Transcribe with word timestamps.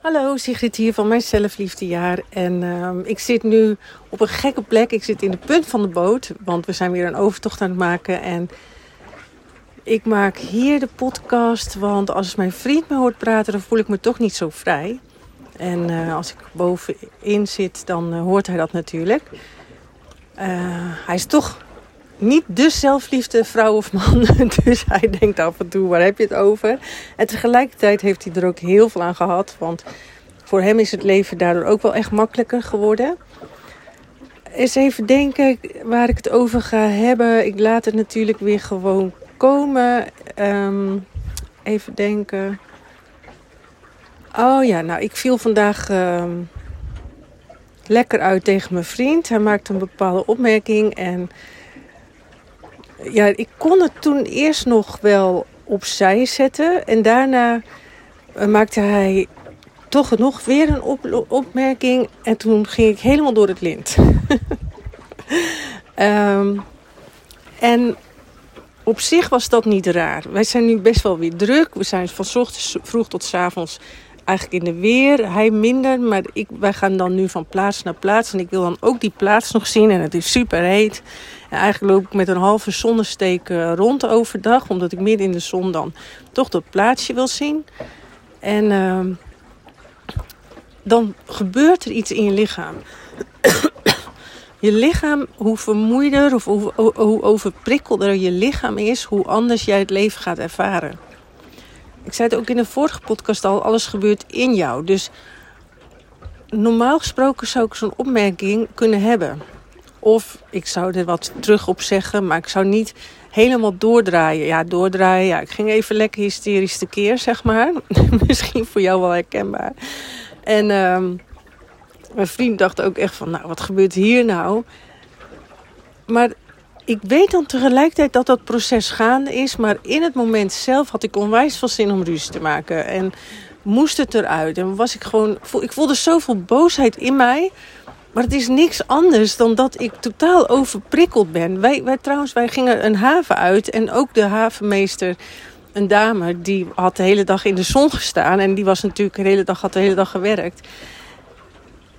Hallo, 0.00 0.36
Sigrid 0.36 0.76
hier 0.76 0.94
van 0.94 1.08
mijn 1.08 1.20
zelfliefdejaar. 1.20 2.20
En 2.28 2.62
uh, 2.62 2.90
ik 3.02 3.18
zit 3.18 3.42
nu 3.42 3.76
op 4.08 4.20
een 4.20 4.28
gekke 4.28 4.62
plek. 4.62 4.92
Ik 4.92 5.04
zit 5.04 5.22
in 5.22 5.30
de 5.30 5.36
punt 5.36 5.66
van 5.66 5.82
de 5.82 5.88
boot, 5.88 6.32
want 6.44 6.66
we 6.66 6.72
zijn 6.72 6.90
weer 6.90 7.06
een 7.06 7.16
overtocht 7.16 7.60
aan 7.60 7.68
het 7.68 7.78
maken. 7.78 8.22
En 8.22 8.50
ik 9.82 10.04
maak 10.04 10.36
hier 10.36 10.80
de 10.80 10.88
podcast, 10.94 11.74
want 11.74 12.10
als 12.10 12.34
mijn 12.34 12.52
vriend 12.52 12.88
me 12.88 12.96
hoort 12.96 13.18
praten, 13.18 13.52
dan 13.52 13.60
voel 13.60 13.78
ik 13.78 13.88
me 13.88 14.00
toch 14.00 14.18
niet 14.18 14.34
zo 14.34 14.50
vrij. 14.50 15.00
En 15.56 15.90
uh, 15.90 16.14
als 16.14 16.32
ik 16.32 16.38
bovenin 16.52 17.48
zit, 17.48 17.86
dan 17.86 18.14
uh, 18.14 18.20
hoort 18.20 18.46
hij 18.46 18.56
dat 18.56 18.72
natuurlijk. 18.72 19.22
Uh, 19.32 20.46
hij 21.06 21.14
is 21.14 21.24
toch 21.24 21.58
niet 22.20 22.44
de 22.46 22.70
zelfliefde 22.70 23.44
vrouw 23.44 23.74
of 23.74 23.92
man. 23.92 24.26
Dus 24.64 24.84
hij 24.88 25.10
denkt 25.18 25.38
af 25.38 25.58
en 25.58 25.68
toe, 25.68 25.88
waar 25.88 26.02
heb 26.02 26.18
je 26.18 26.24
het 26.24 26.34
over? 26.34 26.78
En 27.16 27.26
tegelijkertijd 27.26 28.00
heeft 28.00 28.24
hij 28.24 28.32
er 28.34 28.46
ook 28.46 28.58
heel 28.58 28.88
veel 28.88 29.02
aan 29.02 29.14
gehad. 29.14 29.56
Want 29.58 29.84
voor 30.44 30.62
hem 30.62 30.78
is 30.78 30.90
het 30.90 31.02
leven 31.02 31.38
daardoor 31.38 31.64
ook 31.64 31.82
wel 31.82 31.94
echt 31.94 32.10
makkelijker 32.10 32.62
geworden. 32.62 33.16
Eens 34.54 34.74
even 34.74 35.06
denken 35.06 35.60
waar 35.82 36.08
ik 36.08 36.16
het 36.16 36.30
over 36.30 36.62
ga 36.62 36.86
hebben. 36.86 37.46
Ik 37.46 37.58
laat 37.58 37.84
het 37.84 37.94
natuurlijk 37.94 38.38
weer 38.38 38.60
gewoon 38.60 39.12
komen. 39.36 40.06
Um, 40.36 41.06
even 41.62 41.94
denken. 41.94 42.58
Oh 44.38 44.64
ja, 44.64 44.80
nou 44.80 45.00
ik 45.00 45.16
viel 45.16 45.38
vandaag 45.38 45.88
um, 45.88 46.48
lekker 47.86 48.20
uit 48.20 48.44
tegen 48.44 48.72
mijn 48.72 48.84
vriend. 48.84 49.28
Hij 49.28 49.38
maakte 49.38 49.72
een 49.72 49.78
bepaalde 49.78 50.26
opmerking 50.26 50.94
en 50.94 51.30
ja, 53.02 53.26
ik 53.26 53.48
kon 53.56 53.80
het 53.80 53.92
toen 54.00 54.22
eerst 54.22 54.66
nog 54.66 54.98
wel 55.00 55.46
opzij 55.64 56.26
zetten. 56.26 56.86
En 56.86 57.02
daarna 57.02 57.60
uh, 58.36 58.46
maakte 58.46 58.80
hij 58.80 59.26
toch 59.88 60.18
nog 60.18 60.44
weer 60.44 60.68
een 60.68 60.82
op 60.82 61.24
opmerking. 61.28 62.08
En 62.22 62.36
toen 62.36 62.66
ging 62.66 62.88
ik 62.88 62.98
helemaal 62.98 63.32
door 63.32 63.48
het 63.48 63.60
lint. 63.60 63.96
um, 65.98 66.62
en 67.74 67.96
op 68.82 69.00
zich 69.00 69.28
was 69.28 69.48
dat 69.48 69.64
niet 69.64 69.86
raar. 69.86 70.24
Wij 70.30 70.44
zijn 70.44 70.66
nu 70.66 70.80
best 70.80 71.02
wel 71.02 71.18
weer 71.18 71.36
druk. 71.36 71.74
We 71.74 71.84
zijn 71.84 72.08
van 72.08 72.40
ochtends 72.42 72.76
vroeg 72.82 73.08
tot 73.08 73.24
s 73.24 73.34
avonds 73.34 73.78
eigenlijk 74.24 74.64
in 74.64 74.72
de 74.74 74.80
weer. 74.80 75.32
Hij 75.32 75.50
minder, 75.50 76.00
maar 76.00 76.22
ik, 76.32 76.48
wij 76.58 76.72
gaan 76.72 76.96
dan 76.96 77.14
nu 77.14 77.28
van 77.28 77.46
plaats 77.46 77.82
naar 77.82 77.94
plaats. 77.94 78.32
En 78.32 78.38
ik 78.38 78.50
wil 78.50 78.62
dan 78.62 78.76
ook 78.80 79.00
die 79.00 79.12
plaats 79.16 79.50
nog 79.50 79.66
zien. 79.66 79.90
En 79.90 80.00
het 80.00 80.14
is 80.14 80.30
super 80.30 80.60
heet. 80.60 81.02
En 81.50 81.58
eigenlijk 81.58 81.92
loop 81.92 82.04
ik 82.04 82.12
met 82.12 82.28
een 82.28 82.36
halve 82.36 82.70
zonnesteek 82.70 83.48
rond 83.74 84.06
overdag. 84.06 84.68
Omdat 84.68 84.92
ik 84.92 85.00
midden 85.00 85.26
in 85.26 85.32
de 85.32 85.38
zon 85.38 85.72
dan 85.72 85.92
toch 86.32 86.48
dat 86.48 86.70
plaatsje 86.70 87.14
wil 87.14 87.28
zien. 87.28 87.64
En 88.38 88.64
uh, 88.64 89.16
dan 90.82 91.14
gebeurt 91.26 91.84
er 91.84 91.90
iets 91.90 92.10
in 92.10 92.24
je 92.24 92.30
lichaam. 92.30 92.74
je 94.60 94.72
lichaam, 94.72 95.26
hoe 95.36 95.56
vermoeider 95.56 96.34
of 96.34 96.44
hoe, 96.44 96.72
hoe 96.94 97.22
overprikkelder 97.22 98.14
je 98.14 98.30
lichaam 98.30 98.78
is, 98.78 99.02
hoe 99.02 99.24
anders 99.24 99.64
jij 99.64 99.78
het 99.78 99.90
leven 99.90 100.20
gaat 100.20 100.38
ervaren. 100.38 100.98
Ik 102.02 102.12
zei 102.12 102.28
het 102.28 102.38
ook 102.38 102.48
in 102.48 102.56
de 102.56 102.64
vorige 102.64 103.00
podcast 103.00 103.44
al, 103.44 103.62
alles 103.62 103.86
gebeurt 103.86 104.24
in 104.26 104.54
jou. 104.54 104.84
Dus 104.84 105.10
normaal 106.48 106.98
gesproken 106.98 107.46
zou 107.46 107.64
ik 107.64 107.74
zo'n 107.74 107.92
opmerking 107.96 108.68
kunnen 108.74 109.02
hebben. 109.02 109.42
Of 110.00 110.42
ik 110.50 110.66
zou 110.66 110.98
er 110.98 111.04
wat 111.04 111.32
terug 111.40 111.68
op 111.68 111.80
zeggen, 111.80 112.26
maar 112.26 112.38
ik 112.38 112.48
zou 112.48 112.64
niet 112.64 112.94
helemaal 113.30 113.78
doordraaien. 113.78 114.46
Ja, 114.46 114.64
doordraaien. 114.64 115.26
Ja, 115.26 115.40
ik 115.40 115.50
ging 115.50 115.68
even 115.68 115.96
lekker 115.96 116.22
hysterisch 116.22 116.78
tekeer, 116.78 117.18
zeg 117.18 117.44
maar. 117.44 117.72
Misschien 118.26 118.64
voor 118.64 118.80
jou 118.80 119.00
wel 119.00 119.10
herkenbaar. 119.10 119.72
En 120.44 120.70
um, 120.70 121.20
mijn 122.14 122.26
vriend 122.26 122.58
dacht 122.58 122.82
ook 122.82 122.96
echt 122.96 123.14
van, 123.14 123.30
nou, 123.30 123.46
wat 123.46 123.60
gebeurt 123.60 123.94
hier 123.94 124.24
nou? 124.24 124.62
Maar 126.06 126.30
ik 126.84 126.98
weet 127.02 127.30
dan 127.30 127.46
tegelijkertijd 127.46 128.12
dat 128.12 128.26
dat 128.26 128.44
proces 128.44 128.90
gaande 128.90 129.34
is. 129.34 129.56
Maar 129.56 129.76
in 129.82 130.02
het 130.02 130.14
moment 130.14 130.52
zelf 130.52 130.90
had 130.90 131.02
ik 131.02 131.16
onwijs 131.16 131.56
veel 131.56 131.68
zin 131.68 131.90
om 131.90 132.02
ruzie 132.02 132.30
te 132.30 132.40
maken. 132.40 132.86
En 132.86 133.12
moest 133.62 133.96
het 133.96 134.14
eruit. 134.14 134.58
En 134.58 134.76
was 134.76 134.94
ik 134.94 135.04
gewoon. 135.04 135.38
Ik 135.60 135.72
voelde 135.72 135.94
zoveel 135.94 136.36
boosheid 136.36 136.96
in 136.96 137.16
mij. 137.16 137.50
Maar 138.12 138.22
het 138.22 138.32
is 138.32 138.48
niks 138.48 138.86
anders 138.86 139.36
dan 139.36 139.54
dat 139.54 139.80
ik 139.80 139.94
totaal 139.94 140.48
overprikkeld 140.48 141.32
ben. 141.32 141.60
Wij, 141.60 141.82
wij 141.84 141.96
trouwens, 142.00 142.32
wij 142.32 142.48
gingen 142.48 142.84
een 142.84 142.96
haven 142.96 143.36
uit. 143.36 143.70
En 143.70 143.90
ook 143.90 144.14
de 144.14 144.24
havenmeester, 144.24 145.16
een 145.72 145.88
dame, 145.88 146.40
die 146.40 146.66
had 146.74 146.96
de 146.96 147.02
hele 147.02 147.24
dag 147.24 147.44
in 147.44 147.54
de 147.54 147.62
zon 147.62 147.90
gestaan. 147.90 148.38
En 148.38 148.54
die 148.54 148.64
was 148.64 148.82
natuurlijk 148.82 149.16
de 149.16 149.22
hele 149.22 149.44
dag, 149.44 149.60
had 149.60 149.72
de 149.72 149.78
hele 149.78 149.94
dag 149.94 150.10
gewerkt. 150.10 150.68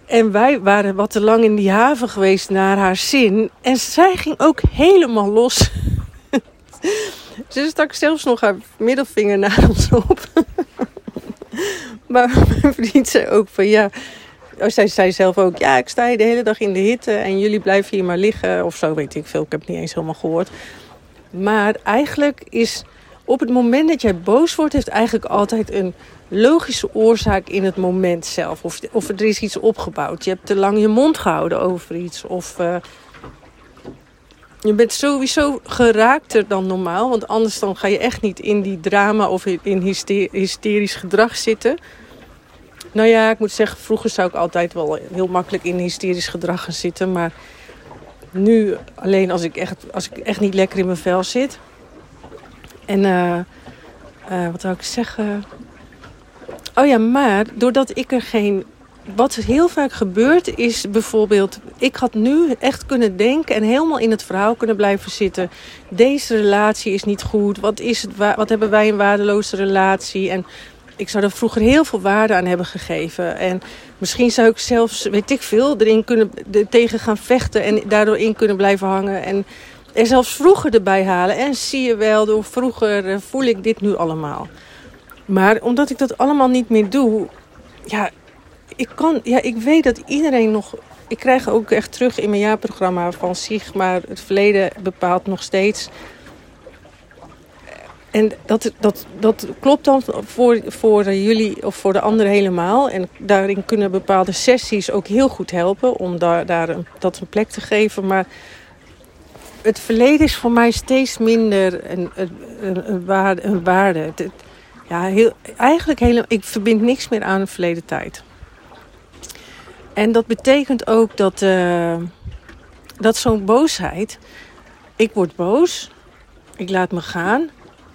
En 0.06 0.32
wij 0.32 0.60
waren 0.60 0.96
wat 0.96 1.12
te 1.12 1.22
lang 1.22 1.44
in 1.44 1.56
die 1.56 1.72
haven 1.72 2.10
geweest 2.10 2.50
naar 2.50 2.78
haar 2.78 2.96
zin. 2.96 3.50
En 3.62 3.78
zij 3.78 4.16
ging 4.16 4.40
ook 4.40 4.60
helemaal 4.72 5.32
los. 5.32 5.58
Ze 7.48 7.68
stak 7.70 7.94
zelfs 7.94 8.24
nog 8.24 8.42
haar 8.42 8.56
middelvinger 8.78 9.38
naar 9.38 9.66
ons 9.70 9.90
op. 9.92 10.20
maar 12.08 12.32
mijn 12.62 12.74
vriend 12.74 13.08
zei 13.08 13.28
ook 13.28 13.48
van 13.48 13.68
ja. 13.68 13.90
Oh, 14.60 14.68
zij 14.68 14.88
zei 14.88 15.12
zelf 15.12 15.38
ook, 15.38 15.58
ja, 15.58 15.78
ik 15.78 15.90
sta 15.90 16.08
hier 16.08 16.18
de 16.18 16.24
hele 16.24 16.44
dag 16.44 16.60
in 16.60 16.74
de 16.74 16.80
hitte 16.80 17.12
en 17.12 17.40
jullie 17.40 17.60
blijven 17.60 17.96
hier 17.96 18.06
maar 18.06 18.18
liggen. 18.18 18.66
Of 18.66 18.76
zo, 18.76 18.94
weet 18.94 19.16
ik 19.16 19.26
veel. 19.26 19.42
Ik 19.42 19.52
heb 19.52 19.60
het 19.60 19.70
niet 19.70 19.80
eens 19.80 19.94
helemaal 19.94 20.16
gehoord. 20.16 20.50
Maar 21.30 21.76
eigenlijk 21.84 22.44
is 22.50 22.84
op 23.26 23.40
het 23.40 23.50
moment 23.50 23.90
dat 23.90 24.02
jij 24.02 24.20
boos 24.20 24.56
wordt, 24.56 24.74
heeft 24.74 24.88
eigenlijk 24.88 25.26
altijd 25.26 25.74
een 25.74 25.94
logische 26.28 26.94
oorzaak 26.94 27.50
in 27.50 27.64
het 27.64 27.76
moment 27.76 28.26
zelf. 28.26 28.64
Of, 28.64 28.80
of 28.92 29.10
er 29.10 29.22
is 29.22 29.40
iets 29.40 29.60
opgebouwd. 29.60 30.24
Je 30.24 30.30
hebt 30.30 30.46
te 30.46 30.56
lang 30.56 30.80
je 30.80 30.88
mond 30.88 31.18
gehouden 31.18 31.62
over 31.62 31.96
iets. 31.96 32.24
Of 32.24 32.60
uh, 32.60 32.76
je 34.60 34.74
bent 34.74 34.94
sowieso 34.94 35.60
geraakter 35.64 36.48
dan 36.48 36.68
normaal. 36.68 37.10
Want 37.10 37.28
anders 37.28 37.60
dan 37.60 37.76
ga 37.76 37.88
je 37.88 37.98
echt 37.98 38.22
niet 38.22 38.40
in 38.40 38.62
die 38.62 38.80
drama 38.80 39.30
of 39.30 39.46
in 39.46 39.82
hysterisch 40.32 40.96
gedrag 40.96 41.38
zitten. 41.38 41.78
Nou 42.92 43.08
ja, 43.08 43.30
ik 43.30 43.40
moet 43.40 43.52
zeggen, 43.52 43.78
vroeger 43.78 44.10
zou 44.10 44.28
ik 44.28 44.34
altijd 44.34 44.74
wel 44.74 45.00
heel 45.14 45.28
makkelijk 45.28 45.64
in 45.64 45.78
hysterisch 45.78 46.28
gedrag 46.28 46.64
gaan 46.64 46.74
zitten. 46.74 47.12
Maar 47.12 47.32
nu 48.32 48.78
alleen 48.96 49.32
als 49.32 49.44
ik 49.44 49.56
echt, 49.56 49.94
als 49.94 50.10
ik 50.10 50.18
echt 50.18 50.40
niet 50.40 50.54
lekker 50.54 50.80
in 50.80 50.86
mijn 50.86 50.98
vel 50.98 51.24
zit. 51.24 51.60
En 52.86 53.04
uh, 53.04 53.40
uh, 54.32 54.52
wat 54.52 54.62
zou 54.62 54.74
ik 54.74 54.82
zeggen? 54.82 55.44
Oh 56.76 56.88
ja, 56.88 56.98
maar 56.98 57.46
doordat 57.54 57.98
ik 57.98 58.12
er 58.12 58.22
geen. 58.22 58.66
Wat 59.16 59.36
heel 59.36 59.68
vaak 59.68 59.92
gebeurt 59.92 60.58
is 60.58 60.90
bijvoorbeeld. 60.90 61.60
Ik 61.78 61.96
had 61.96 62.14
nu 62.14 62.56
echt 62.60 62.86
kunnen 62.86 63.18
denken 63.18 63.56
en 63.56 63.64
helemaal 63.64 64.00
in 64.00 64.12
het 64.12 64.24
verhaal 64.24 64.56
kunnen 64.56 64.76
blijven 64.76 65.12
zitten. 65.12 65.50
Deze 65.90 66.36
relatie 66.36 66.94
is 66.94 67.04
niet 67.04 67.24
goed. 67.24 67.60
Wat, 67.60 67.80
is 67.80 68.02
het, 68.02 68.18
wat 68.36 68.50
hebben 68.50 68.70
wij 68.70 68.90
een 68.90 68.98
waardeloze 68.98 69.56
relatie? 69.56 70.30
En 70.30 70.46
ik 71.02 71.10
zou 71.10 71.24
er 71.24 71.32
vroeger 71.32 71.62
heel 71.62 71.84
veel 71.84 72.02
waarde 72.02 72.34
aan 72.34 72.46
hebben 72.46 72.66
gegeven. 72.66 73.38
En 73.38 73.62
misschien 73.98 74.32
zou 74.32 74.48
ik 74.48 74.58
zelfs, 74.58 75.04
weet 75.04 75.32
ik 75.32 75.42
veel, 75.42 75.78
erin 75.78 76.04
kunnen 76.04 76.32
tegen 76.70 77.00
gaan 77.00 77.18
vechten. 77.18 77.64
En 77.64 77.82
daardoor 77.88 78.18
in 78.18 78.36
kunnen 78.36 78.58
blijven 78.58 78.88
hangen. 78.88 79.24
En 79.24 79.46
er 79.94 80.06
zelfs 80.06 80.36
vroeger 80.36 80.74
erbij 80.74 81.04
halen. 81.04 81.38
En 81.38 81.56
zie 81.56 81.82
je 81.82 81.96
wel, 81.96 82.26
door 82.26 82.44
vroeger 82.44 83.22
voel 83.22 83.44
ik 83.44 83.64
dit 83.64 83.82
nu 83.82 83.96
allemaal. 83.96 84.48
Maar 85.26 85.62
omdat 85.62 85.90
ik 85.90 85.98
dat 85.98 86.18
allemaal 86.18 86.50
niet 86.50 86.70
meer 86.70 86.90
doe, 86.90 87.28
ja, 87.86 88.10
ik, 88.76 88.90
kan, 88.96 89.20
ja, 89.24 89.42
ik 89.42 89.58
weet 89.58 89.84
dat 89.84 90.02
iedereen 90.06 90.52
nog. 90.52 90.76
Ik 91.08 91.20
krijg 91.20 91.50
ook 91.50 91.72
echt 91.72 91.92
terug 91.92 92.20
in 92.20 92.30
mijn 92.30 92.42
jaarprogramma 92.42 93.12
van 93.12 93.36
maar 93.74 94.02
het 94.08 94.20
verleden 94.20 94.72
bepaalt 94.84 95.26
nog 95.26 95.44
steeds. 95.44 95.90
En 98.12 98.32
dat, 98.46 98.72
dat, 98.80 99.06
dat 99.20 99.48
klopt 99.60 99.86
dan 99.86 100.02
voor, 100.26 100.60
voor 100.68 101.14
jullie 101.14 101.66
of 101.66 101.76
voor 101.76 101.94
de 101.94 102.02
anderen 102.02 102.32
helemaal. 102.32 102.90
En 102.90 103.10
daarin 103.18 103.66
kunnen 103.66 103.92
bepaalde 103.92 104.32
sessies 104.32 104.92
ook 104.92 105.08
heel 105.08 105.30
goed 105.30 105.52
helpen 105.52 105.96
om 105.98 106.20
daar, 106.20 106.46
daar 106.46 106.70
een, 106.70 106.86
dat 107.00 107.20
een 107.20 107.28
plek 107.28 107.50
te 107.50 107.62
geven. 107.62 108.08
Maar 108.08 108.26
het 109.62 109.80
verleden 109.80 110.26
is 110.26 110.36
voor 110.36 110.52
mij 110.52 110.72
steeds 110.72 111.18
minder 111.18 111.92
een, 111.92 112.12
een, 112.62 113.06
waarde. 113.06 113.44
Een 113.44 113.64
waarde. 113.64 114.14
Ja, 114.90 115.02
heel, 115.02 115.32
eigenlijk 115.58 116.00
helemaal, 116.00 116.26
ik 116.28 116.44
verbind 116.44 116.82
niks 116.82 117.10
meer 117.10 117.24
aan 117.24 117.40
de 117.40 117.48
verleden 117.48 117.86
tijd. 117.86 118.24
En 119.94 120.12
dat 120.12 120.26
betekent 120.26 120.88
ook 120.88 121.18
dat, 121.18 121.42
uh, 121.42 121.96
dat 122.98 123.18
zo'n 123.18 123.46
boosheid. 123.46 124.20
Ik 124.96 125.12
word 125.14 125.36
boos, 125.36 125.92
ik 126.56 126.70
laat 126.70 126.92
me 126.92 127.02
gaan. 127.02 127.50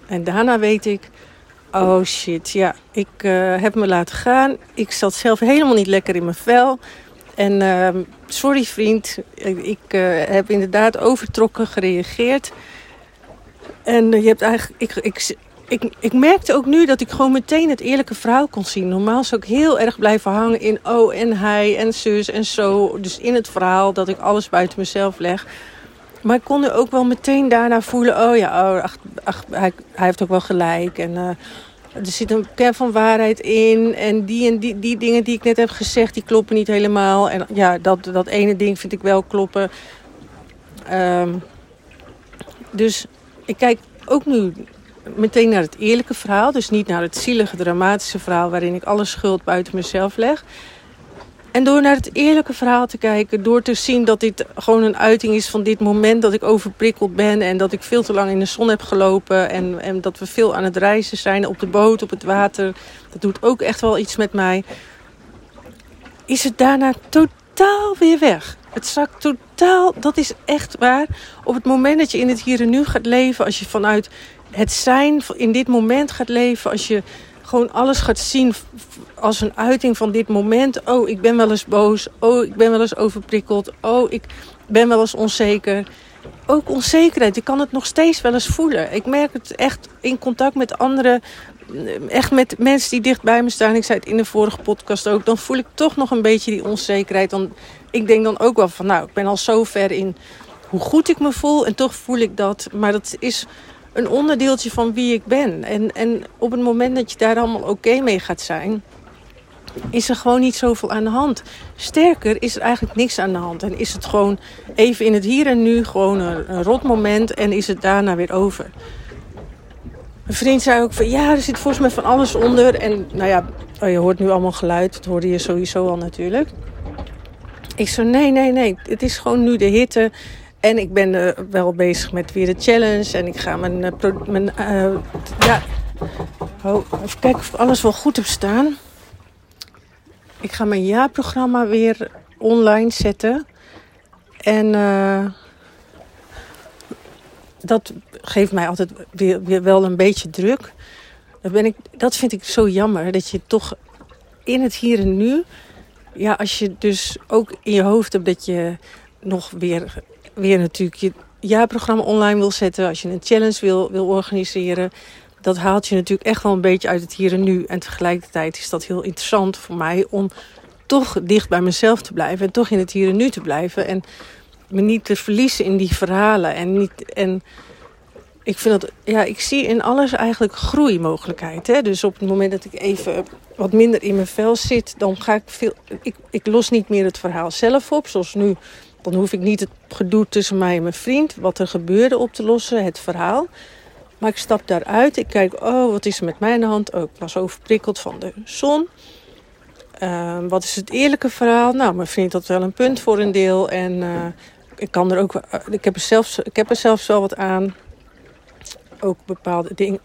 En 0.07 0.23
daarna 0.23 0.59
weet 0.59 0.85
ik, 0.85 1.09
oh 1.71 2.03
shit, 2.03 2.49
ja, 2.49 2.75
ik 2.91 3.07
uh, 3.21 3.61
heb 3.61 3.75
me 3.75 3.87
laten 3.87 4.15
gaan. 4.15 4.57
Ik 4.73 4.91
zat 4.91 5.13
zelf 5.13 5.39
helemaal 5.39 5.73
niet 5.73 5.87
lekker 5.87 6.15
in 6.15 6.23
mijn 6.23 6.35
vel. 6.35 6.79
En 7.35 7.61
uh, 7.61 7.89
sorry 8.27 8.63
vriend, 8.63 9.17
ik 9.61 9.79
uh, 9.89 10.23
heb 10.23 10.49
inderdaad 10.49 10.97
overtrokken 10.97 11.67
gereageerd. 11.67 12.51
En 13.83 14.11
je 14.11 14.27
hebt 14.27 14.41
eigenlijk, 14.41 14.81
ik, 14.81 14.95
ik, 14.95 15.35
ik, 15.67 15.93
ik 15.99 16.13
merkte 16.13 16.53
ook 16.53 16.65
nu 16.65 16.85
dat 16.85 17.01
ik 17.01 17.09
gewoon 17.09 17.31
meteen 17.31 17.69
het 17.69 17.79
eerlijke 17.79 18.15
verhaal 18.15 18.47
kon 18.47 18.65
zien. 18.65 18.87
Normaal 18.87 19.23
zou 19.23 19.41
ik 19.41 19.47
heel 19.47 19.79
erg 19.79 19.99
blijven 19.99 20.31
hangen 20.31 20.59
in 20.59 20.79
oh 20.83 21.15
en 21.15 21.37
hij 21.37 21.77
en 21.77 21.93
zus 21.93 22.29
en 22.29 22.45
zo. 22.45 22.97
Dus 23.01 23.19
in 23.19 23.33
het 23.33 23.49
verhaal 23.49 23.93
dat 23.93 24.07
ik 24.07 24.19
alles 24.19 24.49
buiten 24.49 24.79
mezelf 24.79 25.17
leg. 25.17 25.45
Maar 26.27 26.35
ik 26.35 26.43
kon 26.43 26.63
er 26.63 26.73
ook 26.73 26.91
wel 26.91 27.03
meteen 27.03 27.49
daarna 27.49 27.81
voelen, 27.81 28.29
oh 28.29 28.37
ja, 28.37 28.73
oh, 28.73 28.83
ach, 29.23 29.43
hij, 29.49 29.71
hij 29.91 30.05
heeft 30.05 30.23
ook 30.23 30.29
wel 30.29 30.41
gelijk. 30.41 30.97
En 30.97 31.11
uh, 31.11 31.27
er 31.93 32.05
zit 32.05 32.31
een 32.31 32.45
kern 32.55 32.73
van 32.73 32.91
waarheid 32.91 33.39
in. 33.39 33.95
En 33.95 34.25
die 34.25 34.51
en 34.51 34.57
die, 34.57 34.79
die 34.79 34.97
dingen 34.97 35.23
die 35.23 35.35
ik 35.35 35.43
net 35.43 35.57
heb 35.57 35.69
gezegd, 35.69 36.13
die 36.13 36.23
kloppen 36.23 36.55
niet 36.55 36.67
helemaal. 36.67 37.29
En 37.29 37.45
ja, 37.53 37.77
dat, 37.77 38.03
dat 38.03 38.27
ene 38.27 38.55
ding 38.55 38.79
vind 38.79 38.93
ik 38.93 39.01
wel 39.01 39.23
kloppen. 39.23 39.71
Um, 40.93 41.43
dus 42.71 43.05
ik 43.45 43.57
kijk 43.57 43.79
ook 44.05 44.25
nu 44.25 44.53
meteen 45.15 45.49
naar 45.49 45.61
het 45.61 45.77
eerlijke 45.79 46.13
verhaal. 46.13 46.51
Dus 46.51 46.69
niet 46.69 46.87
naar 46.87 47.01
het 47.01 47.17
zielige, 47.17 47.55
dramatische 47.55 48.19
verhaal 48.19 48.49
waarin 48.49 48.75
ik 48.75 48.83
alle 48.83 49.05
schuld 49.05 49.43
buiten 49.43 49.75
mezelf 49.75 50.17
leg. 50.17 50.43
En 51.51 51.63
door 51.63 51.81
naar 51.81 51.95
het 51.95 52.09
eerlijke 52.13 52.53
verhaal 52.53 52.87
te 52.87 52.97
kijken, 52.97 53.43
door 53.43 53.61
te 53.61 53.73
zien 53.73 54.05
dat 54.05 54.19
dit 54.19 54.45
gewoon 54.55 54.83
een 54.83 54.97
uiting 54.97 55.35
is 55.35 55.49
van 55.49 55.63
dit 55.63 55.79
moment 55.79 56.21
dat 56.21 56.33
ik 56.33 56.43
overprikkeld 56.43 57.15
ben 57.15 57.41
en 57.41 57.57
dat 57.57 57.71
ik 57.71 57.83
veel 57.83 58.03
te 58.03 58.13
lang 58.13 58.29
in 58.29 58.39
de 58.39 58.45
zon 58.45 58.69
heb 58.69 58.81
gelopen 58.81 59.49
en, 59.49 59.81
en 59.81 60.01
dat 60.01 60.19
we 60.19 60.25
veel 60.25 60.55
aan 60.55 60.63
het 60.63 60.77
reizen 60.77 61.17
zijn 61.17 61.47
op 61.47 61.59
de 61.59 61.67
boot, 61.67 62.01
op 62.01 62.09
het 62.09 62.23
water. 62.23 62.75
Dat 63.11 63.21
doet 63.21 63.37
ook 63.41 63.61
echt 63.61 63.81
wel 63.81 63.97
iets 63.97 64.15
met 64.15 64.33
mij. 64.33 64.63
Is 66.25 66.43
het 66.43 66.57
daarna 66.57 66.93
totaal 67.09 67.95
weer 67.99 68.19
weg. 68.19 68.57
Het 68.69 68.87
zakt 68.87 69.21
totaal, 69.21 69.93
dat 69.99 70.17
is 70.17 70.31
echt 70.45 70.75
waar. 70.79 71.07
Op 71.43 71.53
het 71.53 71.65
moment 71.65 71.99
dat 71.99 72.11
je 72.11 72.17
in 72.17 72.29
het 72.29 72.41
hier 72.41 72.61
en 72.61 72.69
nu 72.69 72.85
gaat 72.85 73.05
leven, 73.05 73.45
als 73.45 73.59
je 73.59 73.65
vanuit 73.65 74.09
het 74.51 74.71
zijn 74.71 75.21
in 75.35 75.51
dit 75.51 75.67
moment 75.67 76.11
gaat 76.11 76.29
leven, 76.29 76.71
als 76.71 76.87
je 76.87 77.03
gewoon 77.47 77.71
alles 77.71 77.99
gaat 77.99 78.19
zien 78.19 78.53
als 79.13 79.41
een 79.41 79.51
uiting 79.55 79.97
van 79.97 80.11
dit 80.11 80.27
moment. 80.27 80.83
Oh, 80.85 81.09
ik 81.09 81.21
ben 81.21 81.37
wel 81.37 81.49
eens 81.49 81.65
boos. 81.65 82.07
Oh, 82.19 82.43
ik 82.43 82.55
ben 82.55 82.71
wel 82.71 82.81
eens 82.81 82.95
overprikkeld. 82.95 83.71
Oh, 83.81 84.11
ik 84.11 84.23
ben 84.67 84.87
wel 84.87 84.99
eens 84.99 85.15
onzeker. 85.15 85.87
Ook 86.45 86.69
onzekerheid. 86.69 87.37
Ik 87.37 87.43
kan 87.43 87.59
het 87.59 87.71
nog 87.71 87.85
steeds 87.85 88.21
wel 88.21 88.33
eens 88.33 88.47
voelen. 88.47 88.93
Ik 88.93 89.05
merk 89.05 89.33
het 89.33 89.55
echt 89.55 89.87
in 90.01 90.19
contact 90.19 90.55
met 90.55 90.77
anderen. 90.77 91.21
Echt 92.09 92.31
met 92.31 92.55
mensen 92.57 92.89
die 92.89 93.01
dicht 93.01 93.21
bij 93.21 93.43
me 93.43 93.49
staan. 93.49 93.75
Ik 93.75 93.83
zei 93.83 93.99
het 93.99 94.07
in 94.07 94.17
de 94.17 94.25
vorige 94.25 94.61
podcast 94.61 95.07
ook. 95.07 95.25
Dan 95.25 95.37
voel 95.37 95.57
ik 95.57 95.67
toch 95.73 95.95
nog 95.95 96.11
een 96.11 96.21
beetje 96.21 96.51
die 96.51 96.65
onzekerheid. 96.65 97.29
Dan, 97.29 97.53
ik 97.91 98.07
denk 98.07 98.23
dan 98.23 98.39
ook 98.39 98.55
wel 98.55 98.67
van, 98.67 98.85
nou, 98.85 99.07
ik 99.07 99.13
ben 99.13 99.25
al 99.25 99.37
zo 99.37 99.63
ver 99.63 99.91
in 99.91 100.15
hoe 100.69 100.79
goed 100.79 101.09
ik 101.09 101.19
me 101.19 101.31
voel. 101.31 101.65
En 101.65 101.75
toch 101.75 101.95
voel 101.95 102.17
ik 102.17 102.37
dat. 102.37 102.67
Maar 102.73 102.91
dat 102.91 103.15
is 103.19 103.45
een 103.97 104.09
onderdeeltje 104.09 104.71
van 104.71 104.93
wie 104.93 105.13
ik 105.13 105.25
ben. 105.25 105.63
En, 105.63 105.91
en 105.91 106.23
op 106.37 106.51
het 106.51 106.61
moment 106.61 106.95
dat 106.95 107.11
je 107.11 107.17
daar 107.17 107.37
allemaal 107.37 107.61
oké 107.61 107.99
mee 107.99 108.19
gaat 108.19 108.41
zijn, 108.41 108.83
is 109.89 110.09
er 110.09 110.15
gewoon 110.15 110.39
niet 110.39 110.55
zoveel 110.55 110.91
aan 110.91 111.03
de 111.03 111.09
hand. 111.09 111.43
Sterker 111.75 112.41
is 112.41 112.55
er 112.55 112.61
eigenlijk 112.61 112.95
niks 112.95 113.19
aan 113.19 113.31
de 113.31 113.37
hand. 113.37 113.63
En 113.63 113.79
is 113.79 113.93
het 113.93 114.05
gewoon 114.05 114.39
even 114.75 115.05
in 115.05 115.13
het 115.13 115.23
hier 115.23 115.47
en 115.47 115.63
nu 115.63 115.83
gewoon 115.83 116.19
een, 116.19 116.63
rot 116.63 116.83
moment 116.83 117.33
en 117.33 117.51
is 117.51 117.67
het 117.67 117.81
daarna 117.81 118.15
weer 118.15 118.31
over. 118.31 118.69
Mijn 120.23 120.37
vriend 120.37 120.61
zei 120.61 120.81
ook 120.81 120.93
van 120.93 121.09
ja, 121.09 121.31
er 121.31 121.41
zit 121.41 121.59
volgens 121.59 121.79
mij 121.79 121.91
van 121.91 122.03
alles 122.03 122.35
onder. 122.35 122.75
En 122.75 123.07
nou 123.13 123.29
ja, 123.29 123.45
oh, 123.81 123.89
je 123.89 123.97
hoort 123.97 124.19
nu 124.19 124.29
allemaal 124.29 124.51
geluid. 124.51 124.93
Dat 124.93 125.05
hoorde 125.05 125.29
je 125.29 125.37
sowieso 125.37 125.87
al 125.87 125.97
natuurlijk. 125.97 126.49
Ik 127.75 127.89
zei 127.89 128.07
nee, 128.07 128.31
nee, 128.31 128.51
nee. 128.51 128.77
Het 128.83 129.01
is 129.01 129.17
gewoon 129.17 129.43
nu 129.43 129.57
de 129.57 129.65
hitte. 129.65 130.11
En 130.59 130.77
ik 130.77 130.93
ben 130.93 131.13
uh, 131.13 131.31
wel 131.49 131.73
bezig 131.73 132.11
met 132.11 132.33
weer 132.33 132.45
de 132.45 132.61
challenge. 132.61 133.17
En 133.17 133.27
ik 133.27 133.37
ga 133.37 133.55
mijn... 133.55 133.83
Uh, 134.01 134.27
mijn 134.27 134.51
uh, 134.59 134.97
ja. 135.39 135.61
Oh, 136.63 136.85
even 137.03 137.19
kijken 137.19 137.39
of 137.39 137.55
alles 137.55 137.81
wel 137.81 137.93
goed 137.93 138.15
heb 138.15 138.25
staan. 138.25 138.77
Ik 140.39 140.51
ga 140.51 140.65
mijn 140.65 140.85
jaarprogramma 140.85 141.67
weer 141.67 142.11
online 142.37 142.89
zetten. 142.89 143.45
En 144.37 144.71
dat 147.61 147.93
geeft 148.21 148.51
mij 148.51 148.67
altijd 148.67 148.91
weer, 149.11 149.43
weer 149.43 149.63
wel 149.63 149.83
een 149.83 149.95
beetje 149.95 150.29
druk. 150.29 150.73
Dat, 151.41 151.51
ben 151.51 151.65
ik, 151.65 151.75
dat 151.97 152.15
vind 152.15 152.31
ik 152.31 152.43
zo 152.43 152.67
jammer. 152.67 153.11
Dat 153.11 153.29
je 153.29 153.41
toch 153.47 153.73
in 154.43 154.61
het 154.61 154.75
hier 154.75 154.99
en 154.99 155.17
nu... 155.17 155.43
Ja, 156.13 156.33
als 156.33 156.59
je 156.59 156.75
dus 156.79 157.17
ook 157.27 157.55
in 157.63 157.73
je 157.73 157.81
hoofd 157.81 158.13
hebt 158.13 158.25
dat 158.25 158.45
je 158.45 158.77
nog 159.19 159.51
weer 159.57 160.03
weer 160.37 160.59
natuurlijk 160.59 161.01
je 161.01 161.11
jaarprogramma 161.39 162.03
online 162.03 162.39
wil 162.39 162.51
zetten, 162.51 162.87
als 162.87 163.01
je 163.01 163.09
een 163.09 163.21
challenge 163.23 163.57
wil, 163.61 163.91
wil 163.91 164.07
organiseren, 164.07 164.91
dat 165.41 165.57
haalt 165.57 165.87
je 165.87 165.95
natuurlijk 165.95 166.29
echt 166.29 166.43
wel 166.43 166.51
een 166.51 166.61
beetje 166.61 166.87
uit 166.87 167.01
het 167.01 167.13
hier 167.13 167.33
en 167.33 167.43
nu. 167.43 167.63
En 167.63 167.79
tegelijkertijd 167.79 168.57
is 168.57 168.69
dat 168.69 168.85
heel 168.85 169.01
interessant 169.01 169.57
voor 169.57 169.75
mij 169.75 170.05
om 170.09 170.29
toch 170.85 171.17
dicht 171.23 171.49
bij 171.49 171.61
mezelf 171.61 172.01
te 172.01 172.13
blijven 172.13 172.45
en 172.45 172.51
toch 172.51 172.69
in 172.69 172.79
het 172.79 172.91
hier 172.91 173.09
en 173.09 173.15
nu 173.15 173.29
te 173.29 173.41
blijven 173.41 173.87
en 173.87 174.03
me 174.67 174.81
niet 174.81 175.05
te 175.05 175.15
verliezen 175.15 175.65
in 175.65 175.77
die 175.77 175.95
verhalen 175.95 176.55
en 176.55 176.77
niet 176.77 177.13
en 177.13 177.43
ik 178.43 178.57
vind 178.57 178.81
dat 178.81 178.91
ja 179.03 179.23
ik 179.23 179.39
zie 179.39 179.65
in 179.65 179.81
alles 179.81 180.11
eigenlijk 180.11 180.55
groeimogelijkheid 180.55 181.67
hè 181.67 181.81
dus 181.81 182.03
op 182.03 182.19
het 182.19 182.29
moment 182.29 182.51
dat 182.51 182.65
ik 182.65 182.81
even 182.81 183.25
wat 183.55 183.71
minder 183.71 184.03
in 184.03 184.15
mijn 184.15 184.27
vel 184.27 184.55
zit 184.55 184.93
dan 184.97 185.21
ga 185.21 185.33
ik 185.33 185.43
veel 185.45 185.73
ik, 186.01 186.15
ik 186.29 186.47
los 186.47 186.69
niet 186.69 186.89
meer 186.89 187.03
het 187.03 187.17
verhaal 187.17 187.51
zelf 187.51 187.91
op 187.91 188.07
zoals 188.07 188.33
nu 188.33 188.55
dan 189.01 189.13
hoef 189.13 189.33
ik 189.33 189.39
niet 189.39 189.59
het 189.59 189.69
gedoe 189.89 190.25
tussen 190.29 190.57
mij 190.57 190.75
en 190.75 190.81
mijn 190.81 190.93
vriend, 190.93 191.35
wat 191.35 191.59
er 191.59 191.67
gebeurde, 191.67 192.17
op 192.17 192.33
te 192.33 192.43
lossen, 192.43 192.83
het 192.83 192.99
verhaal. 192.99 193.47
Maar 194.17 194.29
ik 194.29 194.37
stap 194.37 194.61
daaruit. 194.65 195.17
Ik 195.17 195.27
kijk, 195.27 195.63
oh, 195.63 195.91
wat 195.91 196.05
is 196.05 196.19
er 196.19 196.25
met 196.25 196.39
mij 196.39 196.53
aan 196.53 196.59
de 196.59 196.65
hand? 196.65 196.93
Oh, 196.93 197.01
ik 197.01 197.09
was 197.19 197.37
overprikkeld 197.37 197.99
van 197.99 198.19
de 198.19 198.33
zon. 198.45 198.87
Uh, 200.03 200.37
wat 200.47 200.63
is 200.63 200.75
het 200.75 200.91
eerlijke 200.91 201.29
verhaal? 201.29 201.73
Nou, 201.73 201.93
mijn 201.93 202.07
vriend 202.07 202.33
had 202.33 202.45
wel 202.45 202.61
een 202.61 202.73
punt 202.73 202.99
voor 202.99 203.19
een 203.19 203.31
deel. 203.31 203.69
En 203.69 203.93
uh, 203.93 204.25
ik 204.75 204.91
kan 204.91 205.11
er 205.11 205.19
ook. 205.19 205.35
Uh, 205.35 205.41
ik, 205.69 205.83
heb 205.83 205.95
er 205.95 206.01
zelfs, 206.01 206.39
ik 206.39 206.55
heb 206.55 206.69
er 206.69 206.75
zelfs 206.75 207.07
wel 207.07 207.21
wat 207.21 207.35
aan. 207.35 207.75
Ook 208.99 209.17
bepaalde 209.25 209.71
ding, 209.75 209.99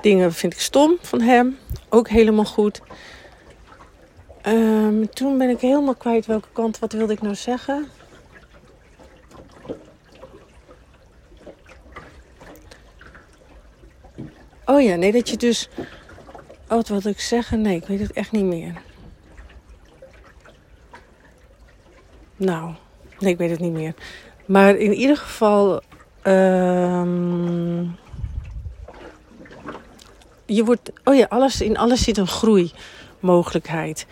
dingen 0.00 0.32
vind 0.32 0.52
ik 0.52 0.60
stom 0.60 0.96
van 1.00 1.20
hem. 1.20 1.58
Ook 1.88 2.08
helemaal 2.08 2.44
goed. 2.44 2.80
Um, 4.46 5.10
toen 5.10 5.38
ben 5.38 5.50
ik 5.50 5.60
helemaal 5.60 5.94
kwijt 5.94 6.26
welke 6.26 6.48
kant. 6.52 6.78
Wat 6.78 6.92
wilde 6.92 7.12
ik 7.12 7.22
nou 7.22 7.34
zeggen? 7.34 7.88
Oh 14.66 14.82
ja, 14.82 14.94
nee, 14.94 15.12
dat 15.12 15.28
je 15.28 15.36
dus. 15.36 15.68
Oh, 16.68 16.76
wat 16.76 16.88
wilde 16.88 17.10
ik 17.10 17.20
zeggen? 17.20 17.60
Nee, 17.60 17.76
ik 17.76 17.86
weet 17.86 18.00
het 18.00 18.12
echt 18.12 18.32
niet 18.32 18.44
meer. 18.44 18.74
Nou, 22.36 22.74
nee, 23.18 23.32
ik 23.32 23.38
weet 23.38 23.50
het 23.50 23.60
niet 23.60 23.72
meer. 23.72 23.94
Maar 24.46 24.76
in 24.76 24.92
ieder 24.92 25.16
geval. 25.16 25.82
Um, 26.22 27.96
je 30.46 30.64
wordt. 30.64 30.92
Oh 31.04 31.14
ja, 31.14 31.26
alles, 31.28 31.60
in 31.60 31.76
alles 31.76 32.02
zit 32.02 32.16
een 32.16 32.26
groeimogelijkheid. 32.26 34.06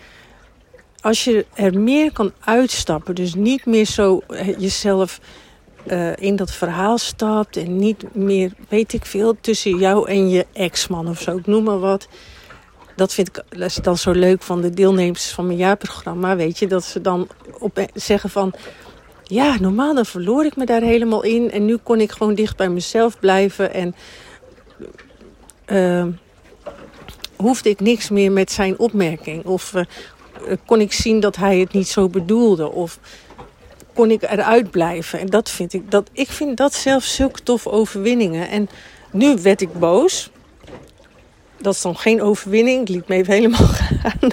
Als 1.00 1.24
je 1.24 1.46
er 1.54 1.80
meer 1.80 2.12
kan 2.12 2.32
uitstappen, 2.40 3.14
dus 3.14 3.34
niet 3.34 3.66
meer 3.66 3.86
zo 3.86 4.22
jezelf 4.58 5.20
uh, 5.86 6.16
in 6.16 6.36
dat 6.36 6.50
verhaal 6.50 6.98
stapt 6.98 7.56
en 7.56 7.76
niet 7.76 8.14
meer, 8.14 8.52
weet 8.68 8.92
ik 8.92 9.04
veel, 9.04 9.36
tussen 9.40 9.78
jou 9.78 10.08
en 10.08 10.28
je 10.28 10.46
ex-man 10.52 11.08
of 11.08 11.20
zo, 11.20 11.36
ik 11.36 11.46
noem 11.46 11.64
maar 11.64 11.78
wat. 11.78 12.08
Dat 12.96 13.14
vind 13.14 13.28
ik 13.28 13.44
dat 13.48 13.68
is 13.68 13.74
dan 13.74 13.96
zo 13.96 14.10
leuk 14.10 14.42
van 14.42 14.60
de 14.60 14.70
deelnemers 14.70 15.30
van 15.30 15.46
mijn 15.46 15.58
jaarprogramma, 15.58 16.36
weet 16.36 16.58
je, 16.58 16.66
dat 16.66 16.84
ze 16.84 17.00
dan 17.00 17.28
op, 17.58 17.86
zeggen 17.94 18.30
van, 18.30 18.52
ja, 19.22 19.56
normaal 19.60 19.94
dan 19.94 20.06
verloor 20.06 20.44
ik 20.44 20.56
me 20.56 20.66
daar 20.66 20.82
helemaal 20.82 21.22
in 21.22 21.50
en 21.50 21.64
nu 21.64 21.76
kon 21.76 22.00
ik 22.00 22.12
gewoon 22.12 22.34
dicht 22.34 22.56
bij 22.56 22.68
mezelf 22.68 23.18
blijven 23.18 23.74
en 23.74 23.94
uh, 25.66 26.06
hoefde 27.36 27.68
ik 27.68 27.80
niks 27.80 28.08
meer 28.08 28.32
met 28.32 28.52
zijn 28.52 28.78
opmerking 28.78 29.44
of 29.44 29.74
kon 30.66 30.80
ik 30.80 30.92
zien 30.92 31.20
dat 31.20 31.36
hij 31.36 31.58
het 31.58 31.72
niet 31.72 31.88
zo 31.88 32.08
bedoelde 32.08 32.70
of 32.70 32.98
kon 33.94 34.10
ik 34.10 34.22
eruit 34.22 34.70
blijven. 34.70 35.18
En 35.18 35.26
dat 35.26 35.50
vind 35.50 35.72
ik, 35.72 35.90
dat, 35.90 36.10
ik 36.12 36.28
vind 36.28 36.56
dat 36.56 36.74
zelf 36.74 37.04
zulke 37.04 37.42
toffe 37.42 37.70
overwinningen. 37.70 38.48
En 38.48 38.68
nu 39.10 39.36
werd 39.42 39.60
ik 39.60 39.72
boos. 39.72 40.30
Dat 41.56 41.74
is 41.74 41.82
dan 41.82 41.96
geen 41.96 42.22
overwinning. 42.22 42.80
Ik 42.80 42.88
liet 42.88 43.08
me 43.08 43.14
even 43.14 43.34
helemaal 43.34 43.66
gaan. 43.82 44.30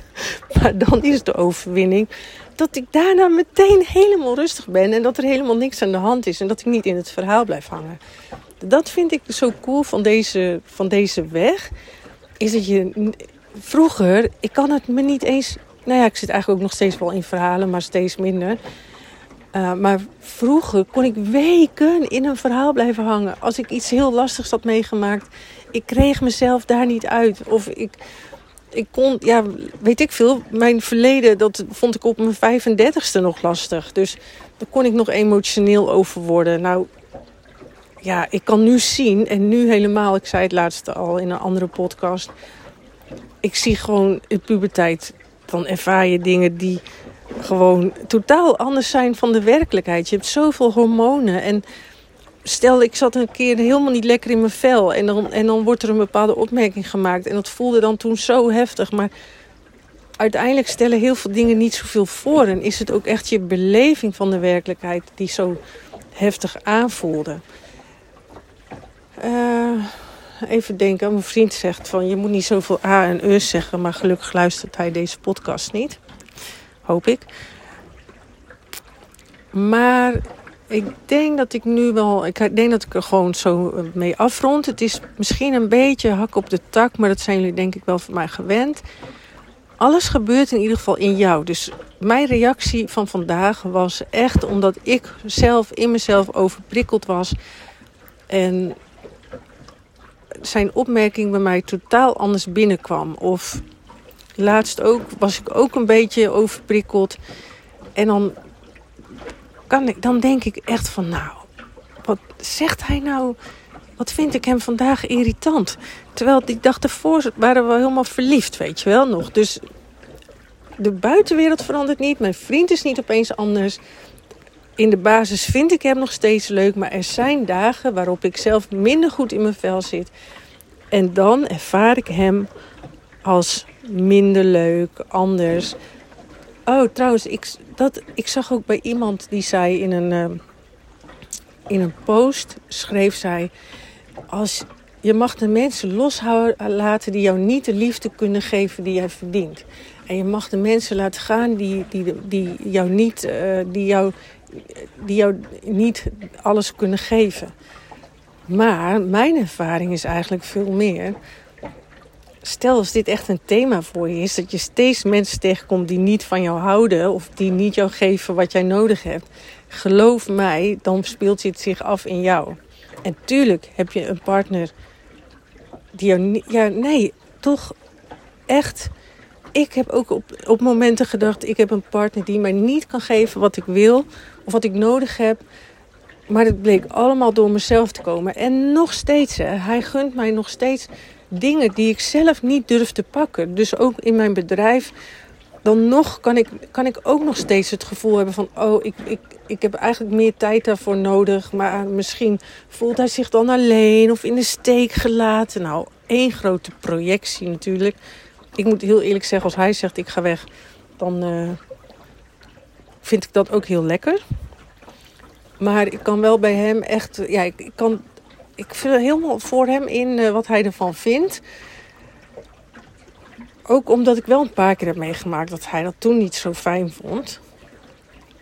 Maar 0.61 0.77
dan 0.77 1.03
is 1.03 1.23
de 1.23 1.33
overwinning 1.33 2.07
dat 2.55 2.75
ik 2.75 2.85
daarna 2.89 3.27
meteen 3.27 3.85
helemaal 3.87 4.35
rustig 4.35 4.67
ben. 4.67 4.93
En 4.93 5.01
dat 5.01 5.17
er 5.17 5.23
helemaal 5.23 5.57
niks 5.57 5.81
aan 5.81 5.91
de 5.91 5.97
hand 5.97 6.27
is. 6.27 6.41
En 6.41 6.47
dat 6.47 6.59
ik 6.59 6.65
niet 6.65 6.85
in 6.85 6.95
het 6.95 7.11
verhaal 7.11 7.45
blijf 7.45 7.67
hangen. 7.67 7.99
Dat 8.65 8.89
vind 8.89 9.11
ik 9.11 9.21
zo 9.27 9.51
cool 9.61 9.83
van 9.83 10.01
deze, 10.01 10.61
van 10.65 10.87
deze 10.87 11.27
weg. 11.27 11.71
Is 12.37 12.51
dat 12.51 12.65
je 12.65 13.11
vroeger, 13.59 14.29
ik 14.39 14.51
kan 14.51 14.69
het 14.69 14.87
me 14.87 15.01
niet 15.01 15.23
eens. 15.23 15.55
Nou 15.83 15.99
ja, 15.99 16.05
ik 16.05 16.17
zit 16.17 16.29
eigenlijk 16.29 16.59
ook 16.59 16.65
nog 16.67 16.75
steeds 16.75 16.97
wel 16.97 17.11
in 17.11 17.23
verhalen, 17.23 17.69
maar 17.69 17.81
steeds 17.81 18.15
minder. 18.15 18.57
Uh, 19.55 19.73
maar 19.73 19.99
vroeger 20.19 20.85
kon 20.85 21.03
ik 21.03 21.15
weken 21.15 22.07
in 22.07 22.25
een 22.25 22.35
verhaal 22.35 22.73
blijven 22.73 23.03
hangen. 23.03 23.35
Als 23.39 23.59
ik 23.59 23.69
iets 23.69 23.89
heel 23.89 24.13
lastigs 24.13 24.51
had 24.51 24.63
meegemaakt. 24.63 25.27
ik 25.71 25.83
kreeg 25.85 26.21
mezelf 26.21 26.65
daar 26.65 26.85
niet 26.85 27.05
uit. 27.05 27.41
Of 27.47 27.67
ik, 27.67 27.93
ik 28.69 28.87
kon, 28.91 29.17
ja, 29.19 29.43
weet 29.79 29.99
ik 29.99 30.11
veel. 30.11 30.41
Mijn 30.49 30.81
verleden, 30.81 31.37
dat 31.37 31.63
vond 31.69 31.95
ik 31.95 32.03
op 32.03 32.17
mijn 32.17 32.61
35ste 32.61 33.21
nog 33.21 33.41
lastig. 33.41 33.91
Dus 33.91 34.17
daar 34.57 34.69
kon 34.69 34.85
ik 34.85 34.93
nog 34.93 35.09
emotioneel 35.09 35.91
over 35.91 36.21
worden. 36.21 36.61
Nou, 36.61 36.87
ja, 38.01 38.27
ik 38.29 38.41
kan 38.43 38.63
nu 38.63 38.79
zien, 38.79 39.27
en 39.27 39.47
nu 39.47 39.69
helemaal, 39.69 40.15
ik 40.15 40.25
zei 40.25 40.43
het 40.43 40.51
laatst 40.51 40.95
al 40.95 41.17
in 41.17 41.29
een 41.29 41.39
andere 41.39 41.67
podcast. 41.67 42.31
Ik 43.39 43.55
zie 43.55 43.75
gewoon 43.75 44.21
in 44.27 44.39
puberteit, 44.39 45.13
dan 45.45 45.67
ervaar 45.67 46.07
je 46.07 46.19
dingen 46.19 46.57
die 46.57 46.81
gewoon 47.39 47.93
totaal 48.07 48.57
anders 48.57 48.89
zijn 48.89 49.15
van 49.15 49.31
de 49.31 49.41
werkelijkheid. 49.41 50.09
Je 50.09 50.15
hebt 50.15 50.27
zoveel 50.27 50.71
hormonen 50.71 51.41
en 51.41 51.63
stel 52.43 52.81
ik 52.81 52.95
zat 52.95 53.15
een 53.15 53.31
keer 53.31 53.57
helemaal 53.57 53.91
niet 53.91 54.03
lekker 54.03 54.31
in 54.31 54.39
mijn 54.39 54.51
vel 54.51 54.93
en 54.93 55.05
dan, 55.05 55.31
en 55.31 55.45
dan 55.45 55.63
wordt 55.63 55.83
er 55.83 55.89
een 55.89 55.97
bepaalde 55.97 56.35
opmerking 56.35 56.89
gemaakt 56.89 57.27
en 57.27 57.35
dat 57.35 57.49
voelde 57.49 57.79
dan 57.79 57.97
toen 57.97 58.17
zo 58.17 58.51
heftig. 58.51 58.91
Maar 58.91 59.09
uiteindelijk 60.15 60.67
stellen 60.67 60.99
heel 60.99 61.15
veel 61.15 61.31
dingen 61.31 61.57
niet 61.57 61.73
zoveel 61.73 62.05
voor 62.05 62.45
en 62.45 62.61
is 62.61 62.79
het 62.79 62.91
ook 62.91 63.05
echt 63.05 63.29
je 63.29 63.39
beleving 63.39 64.15
van 64.15 64.29
de 64.31 64.39
werkelijkheid 64.39 65.03
die 65.15 65.27
zo 65.27 65.61
heftig 66.11 66.55
aanvoelde. 66.63 67.39
Uh, 69.25 69.85
even 70.49 70.77
denken, 70.77 71.11
mijn 71.11 71.23
vriend 71.23 71.53
zegt 71.53 71.89
van 71.89 72.07
je 72.07 72.15
moet 72.15 72.29
niet 72.29 72.43
zoveel 72.43 72.79
A 72.85 73.05
en 73.05 73.31
E 73.31 73.39
zeggen, 73.39 73.81
maar 73.81 73.93
gelukkig 73.93 74.33
luistert 74.33 74.77
hij 74.77 74.91
deze 74.91 75.19
podcast 75.19 75.71
niet. 75.71 75.99
Hoop 76.81 77.07
ik. 77.07 77.19
Maar 79.49 80.13
ik 80.67 80.85
denk 81.05 81.37
dat 81.37 81.53
ik 81.53 81.63
nu 81.63 81.91
wel. 81.91 82.25
Ik 82.25 82.55
denk 82.55 82.71
dat 82.71 82.83
ik 82.83 82.93
er 82.93 83.03
gewoon 83.03 83.35
zo 83.35 83.73
mee 83.93 84.17
afrond. 84.17 84.65
Het 84.65 84.81
is 84.81 84.99
misschien 85.17 85.53
een 85.53 85.69
beetje 85.69 86.09
hak 86.09 86.35
op 86.35 86.49
de 86.49 86.59
tak, 86.69 86.97
maar 86.97 87.09
dat 87.09 87.19
zijn 87.19 87.39
jullie 87.39 87.53
denk 87.53 87.75
ik 87.75 87.81
wel 87.85 87.99
van 87.99 88.13
mij 88.13 88.27
gewend. 88.27 88.81
Alles 89.75 90.07
gebeurt 90.07 90.51
in 90.51 90.59
ieder 90.59 90.77
geval 90.77 90.97
in 90.97 91.17
jou. 91.17 91.43
Dus 91.43 91.71
mijn 91.99 92.27
reactie 92.27 92.87
van 92.87 93.07
vandaag 93.07 93.61
was 93.61 94.01
echt 94.09 94.45
omdat 94.45 94.77
ik 94.81 95.13
zelf 95.25 95.71
in 95.71 95.91
mezelf 95.91 96.33
overprikkeld 96.33 97.05
was. 97.05 97.33
En 98.27 98.75
zijn 100.41 100.73
opmerking 100.73 101.31
bij 101.31 101.39
mij 101.39 101.61
totaal 101.61 102.17
anders 102.17 102.45
binnenkwam. 102.45 103.13
Of 103.13 103.61
laatst 104.35 104.81
ook 104.81 105.01
was 105.17 105.39
ik 105.39 105.55
ook 105.55 105.75
een 105.75 105.85
beetje 105.85 106.29
overprikkeld. 106.29 107.17
En 107.93 108.07
dan, 108.07 108.33
kan 109.67 109.87
ik, 109.87 110.01
dan 110.01 110.19
denk 110.19 110.43
ik 110.43 110.57
echt 110.57 110.89
van 110.89 111.09
nou, 111.09 111.31
wat 112.05 112.19
zegt 112.37 112.87
hij 112.87 112.99
nou? 112.99 113.35
Wat 113.95 114.11
vind 114.11 114.33
ik 114.33 114.45
hem 114.45 114.59
vandaag 114.59 115.07
irritant? 115.07 115.77
Terwijl 116.13 116.45
die 116.45 116.59
dag 116.59 116.79
ervoor 116.79 117.31
waren 117.35 117.67
we 117.67 117.73
helemaal 117.73 118.03
verliefd, 118.03 118.57
weet 118.57 118.81
je 118.81 118.89
wel 118.89 119.07
nog. 119.07 119.31
Dus 119.31 119.59
de 120.77 120.91
buitenwereld 120.91 121.63
verandert 121.63 121.99
niet. 121.99 122.19
Mijn 122.19 122.33
vriend 122.33 122.71
is 122.71 122.81
niet 122.81 122.99
opeens 122.99 123.35
anders. 123.35 123.79
In 124.75 124.89
de 124.89 124.97
basis 124.97 125.45
vind 125.45 125.71
ik 125.71 125.81
hem 125.81 125.97
nog 125.97 126.11
steeds 126.11 126.47
leuk. 126.47 126.75
Maar 126.75 126.91
er 126.91 127.03
zijn 127.03 127.45
dagen 127.45 127.93
waarop 127.93 128.23
ik 128.23 128.37
zelf 128.37 128.71
minder 128.71 129.11
goed 129.11 129.31
in 129.31 129.41
mijn 129.41 129.53
vel 129.53 129.81
zit. 129.81 130.11
En 130.89 131.13
dan 131.13 131.47
ervaar 131.47 131.97
ik 131.97 132.07
hem 132.07 132.47
als 133.21 133.65
minder 133.87 134.43
leuk, 134.43 135.03
anders. 135.07 135.75
Oh, 136.65 136.87
trouwens, 136.93 137.25
ik, 137.25 137.51
dat, 137.75 138.01
ik 138.13 138.27
zag 138.27 138.53
ook 138.53 138.65
bij 138.65 138.79
iemand 138.81 139.27
die 139.29 139.41
zei 139.41 139.81
in 139.81 139.91
een, 139.91 140.11
uh, 140.11 140.39
in 141.67 141.81
een 141.81 141.93
post, 142.03 142.57
schreef 142.67 143.15
zij... 143.15 143.49
Als, 144.27 144.63
je 144.99 145.13
mag 145.13 145.35
de 145.35 145.47
mensen 145.47 145.93
loslaten 145.93 147.11
die 147.11 147.21
jou 147.21 147.37
niet 147.37 147.65
de 147.65 147.73
liefde 147.73 148.09
kunnen 148.15 148.41
geven 148.41 148.83
die 148.83 148.93
jij 148.93 149.09
verdient. 149.09 149.65
En 150.05 150.17
je 150.17 150.23
mag 150.23 150.49
de 150.49 150.57
mensen 150.57 150.95
laten 150.95 151.21
gaan 151.21 151.55
die, 151.55 151.85
die, 151.89 152.13
die, 152.27 152.55
jou, 152.69 152.89
niet, 152.89 153.23
uh, 153.23 153.59
die, 153.67 153.85
jou, 153.85 154.11
die 155.05 155.15
jou 155.15 155.39
niet 155.63 156.05
alles 156.41 156.75
kunnen 156.75 156.97
geven. 156.97 157.49
Maar 158.45 159.01
mijn 159.01 159.35
ervaring 159.35 159.91
is 159.91 160.03
eigenlijk 160.03 160.43
veel 160.43 160.71
meer. 160.71 161.13
Stel 162.41 162.77
als 162.77 162.91
dit 162.91 163.07
echt 163.07 163.27
een 163.27 163.39
thema 163.45 163.81
voor 163.81 164.09
je 164.09 164.21
is, 164.21 164.35
dat 164.35 164.51
je 164.51 164.57
steeds 164.57 165.03
mensen 165.03 165.39
tegenkomt 165.39 165.87
die 165.87 165.97
niet 165.97 166.23
van 166.23 166.41
jou 166.41 166.59
houden 166.59 167.11
of 167.11 167.29
die 167.29 167.51
niet 167.51 167.75
jou 167.75 167.89
geven 167.89 168.35
wat 168.35 168.51
jij 168.51 168.63
nodig 168.63 169.03
hebt. 169.03 169.27
Geloof 169.67 170.29
mij, 170.29 170.79
dan 170.81 171.03
speelt 171.03 171.43
het 171.43 171.59
zich 171.59 171.83
af 171.83 172.05
in 172.05 172.21
jou. 172.21 172.55
En 173.03 173.15
tuurlijk 173.25 173.69
heb 173.75 173.91
je 173.91 174.07
een 174.07 174.21
partner 174.23 174.71
die 175.91 176.07
jou 176.07 176.19
niet. 176.19 176.45
Ja, 176.47 176.67
nee, 176.67 177.13
toch 177.39 177.73
echt. 178.45 178.89
Ik 179.51 179.73
heb 179.73 179.89
ook 179.89 180.09
op, 180.09 180.23
op 180.47 180.61
momenten 180.61 181.05
gedacht: 181.05 181.47
ik 181.47 181.57
heb 181.57 181.71
een 181.71 181.83
partner 181.89 182.25
die 182.25 182.39
mij 182.39 182.51
niet 182.51 182.87
kan 182.87 183.01
geven 183.01 183.41
wat 183.41 183.57
ik 183.57 183.63
wil 183.65 184.05
of 184.43 184.51
wat 184.51 184.63
ik 184.63 184.73
nodig 184.73 185.17
heb. 185.17 185.41
Maar 186.27 186.45
het 186.45 186.61
bleek 186.61 186.85
allemaal 186.87 187.33
door 187.33 187.51
mezelf 187.51 187.91
te 187.91 188.01
komen. 188.01 188.35
En 188.35 188.71
nog 188.71 188.93
steeds, 188.93 189.37
hij 189.37 189.81
gunt 189.81 190.15
mij 190.15 190.31
nog 190.31 190.49
steeds 190.49 190.87
dingen 191.33 191.71
die 191.73 191.89
ik 191.89 191.99
zelf 191.99 192.41
niet 192.41 192.67
durf 192.67 192.91
te 192.91 193.03
pakken. 193.03 193.55
Dus 193.55 193.77
ook 193.77 193.99
in 193.99 194.15
mijn 194.15 194.33
bedrijf, 194.33 194.91
dan 195.61 195.87
nog 195.87 196.19
kan 196.19 196.37
ik, 196.37 196.47
kan 196.71 196.85
ik 196.85 196.99
ook 197.03 197.23
nog 197.23 197.37
steeds 197.37 197.71
het 197.71 197.83
gevoel 197.83 198.15
hebben 198.15 198.33
van... 198.33 198.49
oh, 198.55 198.85
ik, 198.85 198.93
ik, 199.03 199.19
ik 199.47 199.61
heb 199.61 199.73
eigenlijk 199.73 200.15
meer 200.15 200.33
tijd 200.37 200.65
daarvoor 200.65 200.97
nodig. 200.97 201.51
Maar 201.51 201.87
misschien 201.87 202.39
voelt 202.67 202.97
hij 202.97 203.07
zich 203.07 203.29
dan 203.29 203.49
alleen 203.49 204.11
of 204.11 204.23
in 204.23 204.35
de 204.35 204.43
steek 204.43 204.91
gelaten. 204.91 205.61
Nou, 205.61 205.85
één 206.05 206.31
grote 206.31 206.71
projectie 206.79 207.47
natuurlijk. 207.47 207.95
Ik 208.55 208.65
moet 208.65 208.81
heel 208.81 209.01
eerlijk 209.01 209.25
zeggen, 209.25 209.49
als 209.49 209.57
hij 209.57 209.73
zegt 209.73 209.97
ik 209.97 210.07
ga 210.07 210.21
weg... 210.21 210.43
dan 210.97 211.23
uh, 211.23 211.49
vind 213.01 213.23
ik 213.23 213.33
dat 213.33 213.51
ook 213.51 213.65
heel 213.65 213.83
lekker. 213.83 214.21
Maar 215.59 215.87
ik 215.87 215.99
kan 216.03 216.21
wel 216.21 216.39
bij 216.39 216.53
hem 216.53 216.81
echt. 216.81 217.21
Ja, 217.27 217.41
ik 217.41 217.71
kan. 217.75 218.01
Ik 218.61 218.75
vul 218.75 218.97
helemaal 218.97 219.39
voor 219.39 219.67
hem 219.67 219.87
in 219.87 220.07
uh, 220.07 220.29
wat 220.29 220.47
hij 220.47 220.65
ervan 220.65 220.93
vindt. 220.93 221.41
Ook 223.63 223.89
omdat 223.89 224.17
ik 224.17 224.25
wel 224.25 224.41
een 224.41 224.53
paar 224.53 224.75
keer 224.75 224.87
heb 224.87 224.95
meegemaakt 224.95 225.49
dat 225.49 225.69
hij 225.69 225.83
dat 225.83 225.93
toen 225.97 226.17
niet 226.17 226.35
zo 226.35 226.53
fijn 226.53 226.91
vond. 226.91 227.39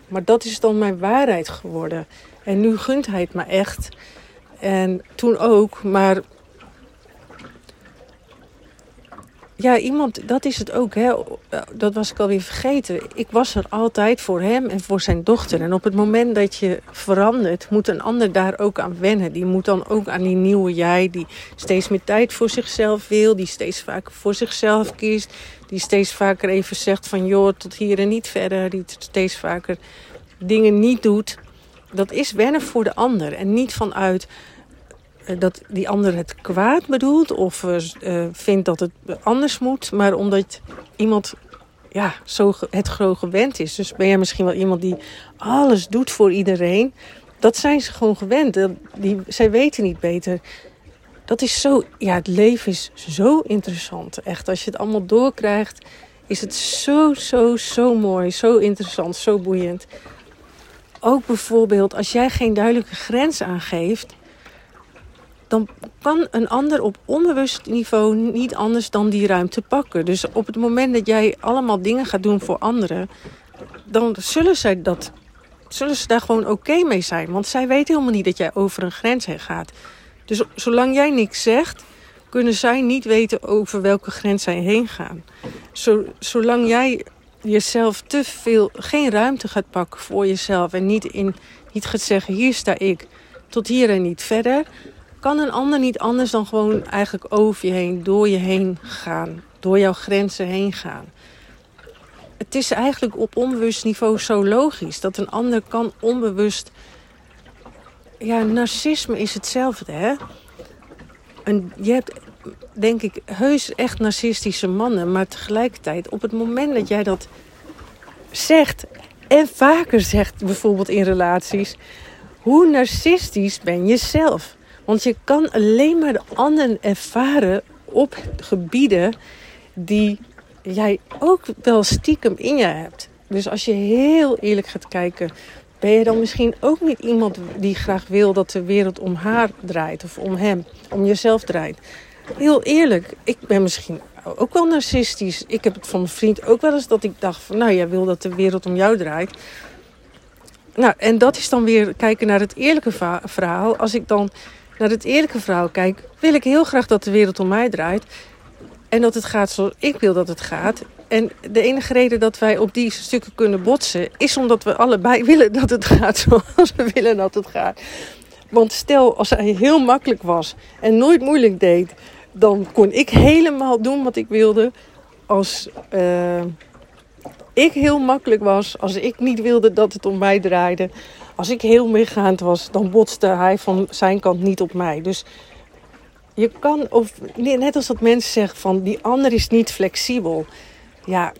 Maar 0.07 0.23
dat 0.23 0.43
is 0.43 0.59
dan 0.59 0.77
mijn 0.77 0.99
waarheid 0.99 1.49
geworden. 1.49 2.07
En 2.43 2.59
nu 2.59 2.77
gunt 2.77 3.05
hij 3.05 3.21
het 3.21 3.33
me 3.33 3.43
echt. 3.43 3.89
En 4.59 5.01
toen 5.15 5.38
ook. 5.38 5.83
Maar 5.83 6.21
ja, 9.62 9.78
iemand, 9.78 10.28
dat 10.28 10.46
is 10.46 10.58
het 10.58 10.72
ook. 10.72 10.96
Hè. 10.96 11.13
Dat 11.74 11.94
was 11.94 12.12
ik 12.12 12.20
alweer 12.20 12.42
vergeten. 12.42 13.01
Ik 13.16 13.28
was 13.30 13.56
er 13.56 13.66
altijd 13.70 14.22
voor 14.22 14.42
hem 14.42 14.66
en 14.66 14.80
voor 14.80 15.01
zijn 15.01 15.24
dochter. 15.24 15.62
En 15.62 15.74
op 15.74 15.84
het 15.84 15.96
moment 15.96 16.36
dat 16.36 16.56
je 16.56 16.82
verandert, 16.92 17.68
moet 17.70 17.88
een 17.88 18.01
ander 18.01 18.32
daar 18.32 18.60
ook 18.60 18.80
aan 18.80 19.00
wennen. 19.00 19.32
Die 19.32 19.46
moet 19.46 19.66
dan 19.66 19.88
ook 19.88 20.08
aan 20.08 20.22
die 20.22 20.36
nieuwe 20.36 20.74
jij, 20.74 21.10
die 21.12 21.28
steeds 21.56 21.88
meer 21.88 22.04
tijd 22.04 22.34
voor 22.34 22.50
zichzelf 22.50 23.08
wil, 23.08 23.36
die 23.36 23.46
steeds 23.46 23.82
vaker 23.82 24.12
voor 24.12 24.34
zichzelf 24.34 24.96
kiest, 24.96 25.34
die 25.68 25.80
steeds 25.80 26.13
vaker 26.13 26.50
even 26.50 26.75
zegt 26.75 27.08
van 27.08 27.25
joh, 27.25 27.54
tot 27.58 27.74
hier 27.74 28.00
en 28.00 28.08
niet 28.08 28.28
verder, 28.28 28.70
die 28.70 28.84
steeds 28.86 29.38
vaker 29.38 29.78
dingen 30.38 30.80
niet 30.80 31.04
doet. 31.04 31.38
Dat 31.92 32.12
is 32.12 32.32
wennen 32.32 32.62
voor 32.62 32.84
de 32.84 32.96
ander 32.96 33.34
en 33.34 33.54
niet 33.54 33.74
vanuit 33.74 34.24
eh, 34.24 34.30
dat 35.38 35.62
die 35.67 35.89
ander 35.89 36.15
het 36.15 36.36
kwaad 36.41 36.88
bedoelt 36.88 37.31
of 37.31 37.63
uh, 37.63 38.25
vindt 38.31 38.65
dat 38.65 38.79
het 38.79 38.91
anders 39.24 39.59
moet, 39.59 39.91
maar 39.91 40.13
omdat 40.13 40.62
iemand 40.95 41.33
ja, 41.91 42.13
zo 42.24 42.53
het 42.69 42.89
gewoon 42.89 43.17
gewend 43.17 43.59
is. 43.59 43.75
Dus 43.75 43.93
ben 43.93 44.07
jij 44.07 44.17
misschien 44.17 44.45
wel 44.45 44.53
iemand 44.53 44.81
die 44.81 44.95
alles 45.38 45.88
doet 45.88 46.12
voor 46.12 46.31
iedereen. 46.31 46.93
Dat 47.39 47.57
zijn 47.57 47.81
ze 47.81 47.93
gewoon 47.93 48.17
gewend. 48.17 48.57
Die, 48.98 49.17
zij 49.27 49.51
weten 49.51 49.83
niet 49.83 50.00
beter. 50.00 50.39
Dat 51.25 51.41
is 51.41 51.62
zo, 51.62 51.83
ja, 51.98 52.13
het 52.13 52.27
leven 52.27 52.71
is 52.71 52.91
zo 52.93 53.39
interessant. 53.39 54.17
Echt, 54.17 54.48
als 54.48 54.63
je 54.63 54.71
het 54.71 54.79
allemaal 54.79 55.05
doorkrijgt, 55.05 55.86
is 56.27 56.41
het 56.41 56.55
zo, 56.55 57.13
zo, 57.13 57.55
zo 57.55 57.95
mooi, 57.95 58.31
zo 58.31 58.57
interessant, 58.57 59.15
zo 59.15 59.39
boeiend. 59.39 59.86
Ook 61.00 61.25
bijvoorbeeld 61.25 61.95
als 61.95 62.12
jij 62.12 62.29
geen 62.29 62.53
duidelijke 62.53 62.95
grens 62.95 63.41
aangeeft, 63.41 64.15
dan 65.50 65.68
kan 66.01 66.27
een 66.32 66.48
ander 66.48 66.82
op 66.82 66.98
onbewust 67.06 67.65
niveau 67.65 68.15
niet 68.15 68.56
anders 68.56 68.89
dan 68.89 69.10
die 69.10 69.27
ruimte 69.27 69.62
pakken. 69.62 70.06
Dus 70.06 70.32
op 70.32 70.46
het 70.46 70.56
moment 70.56 70.94
dat 70.94 71.08
jij 71.08 71.36
allemaal 71.39 71.82
dingen 71.82 72.06
gaat 72.06 72.24
doen 72.24 72.39
voor 72.39 72.58
anderen, 72.58 73.10
dan 73.86 74.15
zullen 74.20 74.56
zij 74.56 74.82
dat. 74.82 75.12
Zullen 75.68 75.96
ze 75.96 76.08
daar 76.08 76.22
gewoon 76.22 76.48
oké 76.48 76.84
mee 76.84 77.01
zijn? 77.01 77.32
Want 77.32 77.48
zij 77.48 77.68
weten 77.68 77.94
helemaal 77.94 78.15
niet 78.15 78.25
dat 78.25 78.38
jij 78.38 78.51
over 78.53 78.84
een 78.84 78.91
grens 78.91 79.25
heen 79.25 79.39
gaat. 79.39 79.72
Dus 80.25 80.41
zolang 80.56 80.94
jij 80.96 81.10
niks 81.10 81.44
zegt, 81.44 81.84
kunnen 82.29 82.53
zij 82.53 82.82
niet 82.82 83.06
weten 83.06 83.44
over 83.44 83.82
welke 83.82 84.12
grens 84.12 84.44
zij 84.44 84.60
heen 84.60 84.88
gaan. 84.88 85.24
zolang 86.20 86.68
jij 86.68 87.06
jezelf 87.41 88.01
te 88.01 88.24
veel, 88.24 88.70
geen 88.74 89.10
ruimte 89.10 89.48
gaat 89.48 89.70
pakken 89.70 90.00
voor 90.00 90.27
jezelf 90.27 90.74
en 90.74 90.86
niet, 90.86 91.06
in, 91.06 91.36
niet 91.72 91.86
gaat 91.86 92.01
zeggen: 92.01 92.34
hier 92.34 92.53
sta 92.53 92.77
ik, 92.77 93.08
tot 93.48 93.68
hier 93.68 93.89
en 93.89 94.01
niet 94.01 94.24
verder 94.24 94.65
kan 95.19 95.39
een 95.39 95.51
ander 95.51 95.79
niet 95.79 95.99
anders 95.99 96.31
dan 96.31 96.45
gewoon 96.45 96.85
eigenlijk 96.85 97.25
over 97.29 97.67
je 97.67 97.73
heen, 97.73 98.03
door 98.03 98.29
je 98.29 98.38
heen 98.38 98.77
gaan. 98.81 99.43
Door 99.59 99.79
jouw 99.79 99.93
grenzen 99.93 100.45
heen 100.45 100.73
gaan. 100.73 101.05
Het 102.38 102.55
is 102.55 102.71
eigenlijk 102.71 103.17
op 103.17 103.35
onbewust 103.35 103.83
niveau 103.83 104.19
zo 104.19 104.45
logisch 104.45 104.99
dat 104.99 105.17
een 105.17 105.29
ander 105.29 105.61
kan 105.67 105.93
onbewust. 105.99 106.71
Ja, 108.17 108.43
narcisme 108.43 109.19
is 109.19 109.33
hetzelfde, 109.33 109.91
hè? 109.91 110.13
En 111.43 111.73
je 111.81 111.91
hebt, 111.91 112.11
denk 112.73 113.01
ik, 113.01 113.21
heus 113.25 113.75
echt 113.75 113.99
narcistische 113.99 114.67
mannen, 114.67 115.11
maar 115.11 115.27
tegelijkertijd, 115.27 116.09
op 116.09 116.21
het 116.21 116.31
moment 116.31 116.73
dat 116.73 116.88
jij 116.88 117.03
dat 117.03 117.27
zegt 118.31 118.85
en 119.27 119.47
vaker 119.47 120.01
zegt, 120.01 120.45
bijvoorbeeld 120.45 120.89
in 120.89 121.03
relaties, 121.03 121.75
hoe 122.41 122.69
narcistisch 122.69 123.59
ben 123.59 123.88
je 123.88 123.97
zelf? 123.97 124.57
Want 124.89 125.03
je 125.03 125.15
kan 125.24 125.51
alleen 125.51 125.98
maar 125.98 126.13
de 126.13 126.22
ander 126.34 126.77
ervaren 126.81 127.62
op 127.86 128.15
gebieden 128.41 129.15
die 129.74 130.19
jij 130.62 131.00
ook 131.19 131.46
wel 131.62 131.84
stiekem 131.84 132.34
in 132.38 132.58
je 132.58 132.65
hebt. 132.65 133.10
Dus 133.27 133.50
als 133.50 133.65
je 133.65 133.72
heel 133.72 134.38
eerlijk 134.38 134.67
gaat 134.67 134.88
kijken, 134.88 135.29
ben 135.79 135.91
je 135.91 136.03
dan 136.03 136.19
misschien 136.19 136.55
ook 136.60 136.81
niet 136.81 137.00
iemand 137.00 137.38
die 137.58 137.75
graag 137.75 138.08
wil 138.08 138.34
dat 138.34 138.51
de 138.51 138.63
wereld 138.63 139.00
om 139.00 139.15
haar 139.15 139.50
draait 139.60 140.03
of 140.03 140.17
om 140.17 140.36
hem, 140.36 140.65
om 140.91 141.05
jezelf 141.05 141.43
draait. 141.43 141.77
Heel 142.38 142.63
eerlijk, 142.63 143.13
ik 143.24 143.38
ben 143.48 143.62
misschien 143.62 144.01
ook 144.24 144.53
wel 144.53 144.65
narcistisch. 144.65 145.43
Ik 145.48 145.63
heb 145.63 145.75
het 145.75 145.88
van 145.88 146.00
mijn 146.00 146.12
vriend 146.12 146.46
ook 146.46 146.62
wel 146.62 146.74
eens 146.74 146.88
dat 146.88 147.03
ik 147.03 147.13
dacht 147.19 147.41
van, 147.41 147.58
nou 147.58 147.74
jij 147.74 147.89
wil 147.89 148.05
dat 148.05 148.22
de 148.22 148.36
wereld 148.36 148.65
om 148.65 148.75
jou 148.75 148.98
draait. 148.98 149.31
Nou, 150.75 150.93
en 150.98 151.17
dat 151.17 151.38
is 151.38 151.50
dan 151.50 151.63
weer 151.63 151.93
kijken 151.93 152.27
naar 152.27 152.39
het 152.39 152.55
eerlijke 152.55 152.91
verhaal. 153.24 153.77
Als 153.77 153.93
ik 153.93 154.08
dan 154.08 154.29
naar 154.79 154.89
het 154.89 155.03
eerlijke 155.03 155.39
verhaal 155.39 155.69
kijk, 155.69 156.03
wil 156.19 156.33
ik 156.33 156.43
heel 156.43 156.63
graag 156.63 156.86
dat 156.86 157.03
de 157.03 157.12
wereld 157.12 157.39
om 157.39 157.48
mij 157.48 157.69
draait. 157.69 158.03
En 158.89 159.01
dat 159.01 159.13
het 159.13 159.25
gaat 159.25 159.50
zoals 159.50 159.74
ik 159.77 160.00
wil 160.00 160.13
dat 160.13 160.27
het 160.27 160.41
gaat. 160.41 160.83
En 161.07 161.31
de 161.51 161.62
enige 161.62 161.93
reden 161.93 162.19
dat 162.19 162.39
wij 162.39 162.57
op 162.57 162.74
die 162.74 162.91
stukken 162.91 163.31
kunnen 163.36 163.63
botsen, 163.63 164.09
is 164.17 164.38
omdat 164.38 164.63
we 164.63 164.75
allebei 164.75 165.24
willen 165.24 165.53
dat 165.53 165.69
het 165.69 165.86
gaat 165.86 166.17
zoals 166.27 166.74
we 166.75 166.89
willen 166.93 167.17
dat 167.17 167.33
het 167.33 167.48
gaat. 167.48 167.81
Want 168.50 168.71
stel, 168.71 169.17
als 169.17 169.29
hij 169.29 169.55
heel 169.59 169.79
makkelijk 169.79 170.24
was 170.24 170.55
en 170.79 170.98
nooit 170.98 171.21
moeilijk 171.21 171.59
deed, 171.59 171.93
dan 172.31 172.67
kon 172.74 172.91
ik 172.91 173.09
helemaal 173.09 173.81
doen 173.81 174.03
wat 174.03 174.15
ik 174.15 174.27
wilde. 174.29 174.71
Als 175.25 175.69
uh, 175.93 176.41
ik 177.53 177.74
heel 177.74 178.00
makkelijk 178.00 178.43
was, 178.43 178.79
als 178.79 178.95
ik 178.95 179.19
niet 179.19 179.41
wilde 179.41 179.74
dat 179.74 179.93
het 179.93 180.05
om 180.05 180.17
mij 180.17 180.39
draaide, 180.39 180.89
als 181.39 181.50
ik 181.50 181.62
heel 181.62 181.88
meegaand 181.88 182.39
was, 182.39 182.72
dan 182.72 182.89
botste 182.89 183.27
hij 183.27 183.58
van 183.58 183.88
zijn 183.89 184.19
kant 184.19 184.41
niet 184.41 184.62
op 184.62 184.74
mij. 184.74 185.01
Dus 185.01 185.25
je 186.34 186.51
kan, 186.60 186.88
of 186.89 187.13
net 187.36 187.75
als 187.75 187.88
dat 187.88 188.01
mensen 188.01 188.31
zeggen 188.31 188.60
van 188.60 188.81
die 188.84 189.00
ander 189.01 189.34
is 189.34 189.48
niet 189.48 189.72
flexibel. 189.72 190.46
Ja, 191.05 191.34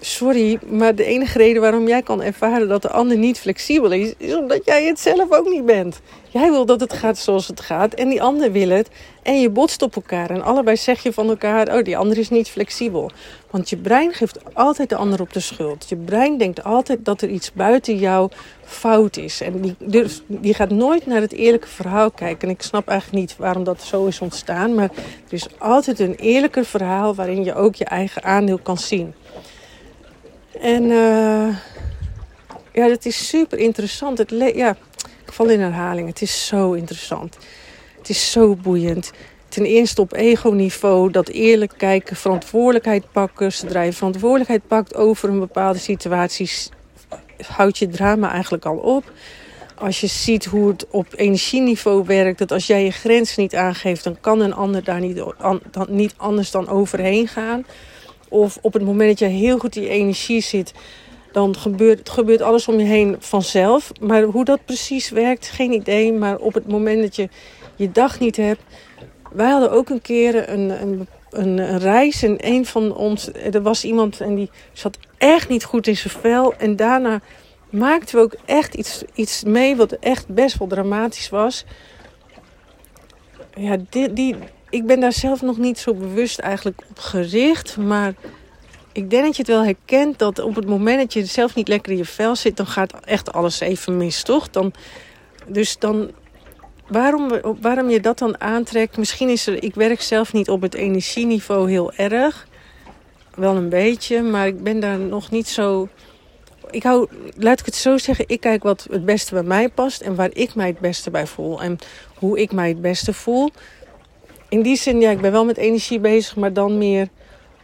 sorry, 0.00 0.58
maar 0.68 0.94
de 0.94 1.04
enige 1.04 1.38
reden 1.38 1.62
waarom 1.62 1.88
jij 1.88 2.02
kan 2.02 2.22
ervaren 2.22 2.68
dat 2.68 2.82
de 2.82 2.90
ander 2.90 3.16
niet 3.16 3.38
flexibel 3.38 3.90
is, 3.90 4.12
is 4.16 4.34
omdat 4.34 4.64
jij 4.64 4.84
het 4.84 5.00
zelf 5.00 5.32
ook 5.32 5.48
niet 5.48 5.66
bent. 5.66 6.00
Jij 6.28 6.50
wil 6.50 6.66
dat 6.66 6.80
het 6.80 6.92
gaat 6.92 7.18
zoals 7.18 7.48
het 7.48 7.60
gaat 7.60 7.94
en 7.94 8.08
die 8.08 8.22
ander 8.22 8.52
wil 8.52 8.68
het. 8.68 8.88
En 9.22 9.40
je 9.40 9.50
botst 9.50 9.82
op 9.82 9.96
elkaar 9.96 10.30
en 10.30 10.42
allebei 10.42 10.76
zeg 10.76 11.02
je 11.02 11.12
van 11.12 11.28
elkaar, 11.28 11.76
oh 11.76 11.84
die 11.84 11.96
ander 11.96 12.18
is 12.18 12.28
niet 12.28 12.48
flexibel. 12.48 13.10
Want 13.50 13.70
je 13.70 13.76
brein 13.76 14.12
geeft 14.12 14.38
altijd 14.54 14.88
de 14.88 14.96
ander 14.96 15.20
op 15.20 15.32
de 15.32 15.40
schuld. 15.40 15.88
Je 15.88 15.96
brein 15.96 16.38
denkt 16.38 16.64
altijd 16.64 17.04
dat 17.04 17.22
er 17.22 17.28
iets 17.28 17.52
buiten 17.52 17.98
jou 17.98 18.30
fout 18.64 19.16
is. 19.16 19.40
En 19.40 19.60
die, 19.60 19.74
durft, 19.78 20.22
die 20.26 20.54
gaat 20.54 20.70
nooit 20.70 21.06
naar 21.06 21.20
het 21.20 21.32
eerlijke 21.32 21.68
verhaal 21.68 22.10
kijken. 22.10 22.48
En 22.48 22.54
ik 22.54 22.62
snap 22.62 22.88
eigenlijk 22.88 23.20
niet 23.20 23.36
waarom 23.36 23.64
dat 23.64 23.82
zo 23.82 24.06
is 24.06 24.20
ontstaan. 24.20 24.74
Maar 24.74 24.90
er 25.26 25.32
is 25.32 25.46
altijd 25.58 25.98
een 25.98 26.14
eerlijker 26.14 26.64
verhaal 26.64 27.14
waarin 27.14 27.44
je 27.44 27.54
ook 27.54 27.74
je 27.74 27.84
eigen 27.84 28.22
aandeel 28.22 28.58
kan 28.58 28.78
zien. 28.78 29.14
En 30.60 30.82
uh, 30.82 31.56
ja, 32.72 32.88
dat 32.88 33.04
is 33.04 33.28
super 33.28 33.58
interessant. 33.58 34.18
Het 34.18 34.30
ja, 34.54 34.76
ik 35.26 35.32
val 35.32 35.48
in 35.48 35.60
herhaling. 35.60 36.08
Het 36.08 36.22
is 36.22 36.46
zo 36.46 36.72
interessant. 36.72 37.36
Het 37.98 38.08
is 38.08 38.30
zo 38.30 38.56
boeiend. 38.56 39.10
Ten 39.48 39.64
eerste 39.64 40.00
op 40.00 40.12
ego-niveau, 40.12 41.10
dat 41.10 41.28
eerlijk 41.28 41.72
kijken, 41.76 42.16
verantwoordelijkheid 42.16 43.04
pakken. 43.12 43.52
Zodra 43.52 43.82
je 43.82 43.92
verantwoordelijkheid 43.92 44.66
pakt 44.66 44.94
over 44.94 45.28
een 45.28 45.38
bepaalde 45.38 45.78
situatie, 45.78 46.50
houdt 47.46 47.78
je 47.78 47.88
drama 47.88 48.30
eigenlijk 48.32 48.64
al 48.64 48.76
op. 48.76 49.12
Als 49.74 50.00
je 50.00 50.06
ziet 50.06 50.44
hoe 50.44 50.68
het 50.68 50.86
op 50.90 51.06
energieniveau 51.16 52.04
werkt, 52.06 52.38
dat 52.38 52.52
als 52.52 52.66
jij 52.66 52.84
je 52.84 52.90
grens 52.90 53.36
niet 53.36 53.54
aangeeft, 53.54 54.04
dan 54.04 54.20
kan 54.20 54.40
een 54.40 54.54
ander 54.54 54.84
daar 54.84 55.00
niet, 55.00 55.22
dan, 55.70 55.86
niet 55.88 56.14
anders 56.16 56.50
dan 56.50 56.68
overheen 56.68 57.28
gaan. 57.28 57.64
Of 58.30 58.58
op 58.60 58.72
het 58.72 58.82
moment 58.84 59.08
dat 59.08 59.18
je 59.18 59.36
heel 59.36 59.58
goed 59.58 59.74
je 59.74 59.88
energie 59.88 60.40
zit, 60.40 60.72
dan 61.32 61.56
gebeurt, 61.56 62.08
gebeurt 62.08 62.42
alles 62.42 62.68
om 62.68 62.78
je 62.78 62.84
heen 62.84 63.16
vanzelf. 63.18 63.92
Maar 64.00 64.22
hoe 64.22 64.44
dat 64.44 64.64
precies 64.64 65.10
werkt, 65.10 65.48
geen 65.48 65.72
idee. 65.72 66.12
Maar 66.12 66.38
op 66.38 66.54
het 66.54 66.68
moment 66.68 67.02
dat 67.02 67.16
je 67.16 67.28
je 67.76 67.90
dag 67.92 68.20
niet 68.20 68.36
hebt. 68.36 68.62
Wij 69.32 69.50
hadden 69.50 69.70
ook 69.70 69.88
een 69.88 70.02
keer 70.02 70.48
een, 70.48 70.82
een, 70.82 71.08
een, 71.30 71.58
een 71.58 71.78
reis 71.78 72.22
en 72.22 72.36
een 72.38 72.66
van 72.66 72.94
ons, 72.94 73.32
er 73.32 73.62
was 73.62 73.84
iemand 73.84 74.20
en 74.20 74.34
die 74.34 74.50
zat 74.72 74.98
echt 75.18 75.48
niet 75.48 75.64
goed 75.64 75.86
in 75.86 75.96
zijn 75.96 76.14
vel. 76.20 76.54
En 76.54 76.76
daarna 76.76 77.20
maakten 77.70 78.16
we 78.16 78.22
ook 78.22 78.36
echt 78.44 78.74
iets, 78.74 79.02
iets 79.14 79.44
mee 79.44 79.76
wat 79.76 79.92
echt 79.92 80.28
best 80.28 80.58
wel 80.58 80.68
dramatisch 80.68 81.28
was. 81.28 81.64
Ja, 83.54 83.76
die, 83.90 84.12
die, 84.12 84.36
ik 84.70 84.86
ben 84.86 85.00
daar 85.00 85.12
zelf 85.12 85.42
nog 85.42 85.58
niet 85.58 85.78
zo 85.78 85.94
bewust 85.94 86.38
eigenlijk 86.38 86.80
op 86.90 86.98
gericht. 86.98 87.76
Maar 87.76 88.14
ik 88.92 89.10
denk 89.10 89.24
dat 89.24 89.36
je 89.36 89.42
het 89.42 89.50
wel 89.50 89.64
herkent 89.64 90.18
dat 90.18 90.38
op 90.38 90.54
het 90.54 90.66
moment 90.66 90.98
dat 90.98 91.12
je 91.12 91.24
zelf 91.24 91.54
niet 91.54 91.68
lekker 91.68 91.92
in 91.92 91.98
je 91.98 92.04
vel 92.04 92.36
zit, 92.36 92.56
dan 92.56 92.66
gaat 92.66 92.94
echt 93.04 93.32
alles 93.32 93.60
even 93.60 93.96
mis, 93.96 94.22
toch? 94.22 94.50
Dan, 94.50 94.72
dus 95.46 95.78
dan, 95.78 96.10
waarom, 96.88 97.30
waarom 97.60 97.90
je 97.90 98.00
dat 98.00 98.18
dan 98.18 98.40
aantrekt, 98.40 98.96
misschien 98.96 99.28
is 99.28 99.46
er, 99.46 99.62
ik 99.62 99.74
werk 99.74 100.00
zelf 100.00 100.32
niet 100.32 100.48
op 100.48 100.60
het 100.60 100.74
energieniveau 100.74 101.70
heel 101.70 101.92
erg. 101.92 102.48
Wel 103.34 103.56
een 103.56 103.68
beetje, 103.68 104.22
maar 104.22 104.46
ik 104.46 104.62
ben 104.62 104.80
daar 104.80 104.98
nog 104.98 105.30
niet 105.30 105.48
zo. 105.48 105.88
Ik 106.70 106.82
hou, 106.82 107.08
laat 107.36 107.60
ik 107.60 107.66
het 107.66 107.74
zo 107.74 107.98
zeggen, 107.98 108.24
ik 108.28 108.40
kijk 108.40 108.62
wat 108.62 108.86
het 108.90 109.04
beste 109.04 109.34
bij 109.34 109.42
mij 109.42 109.68
past 109.68 110.00
en 110.00 110.14
waar 110.14 110.30
ik 110.32 110.54
mij 110.54 110.66
het 110.66 110.78
beste 110.78 111.10
bij 111.10 111.26
voel. 111.26 111.62
En 111.62 111.78
hoe 112.14 112.40
ik 112.40 112.52
mij 112.52 112.68
het 112.68 112.80
beste 112.80 113.12
voel 113.12 113.50
in 114.50 114.62
die 114.62 114.76
zin, 114.76 115.00
ja, 115.00 115.10
ik 115.10 115.20
ben 115.20 115.32
wel 115.32 115.44
met 115.44 115.56
energie 115.56 116.00
bezig, 116.00 116.36
maar 116.36 116.52
dan 116.52 116.78
meer 116.78 117.08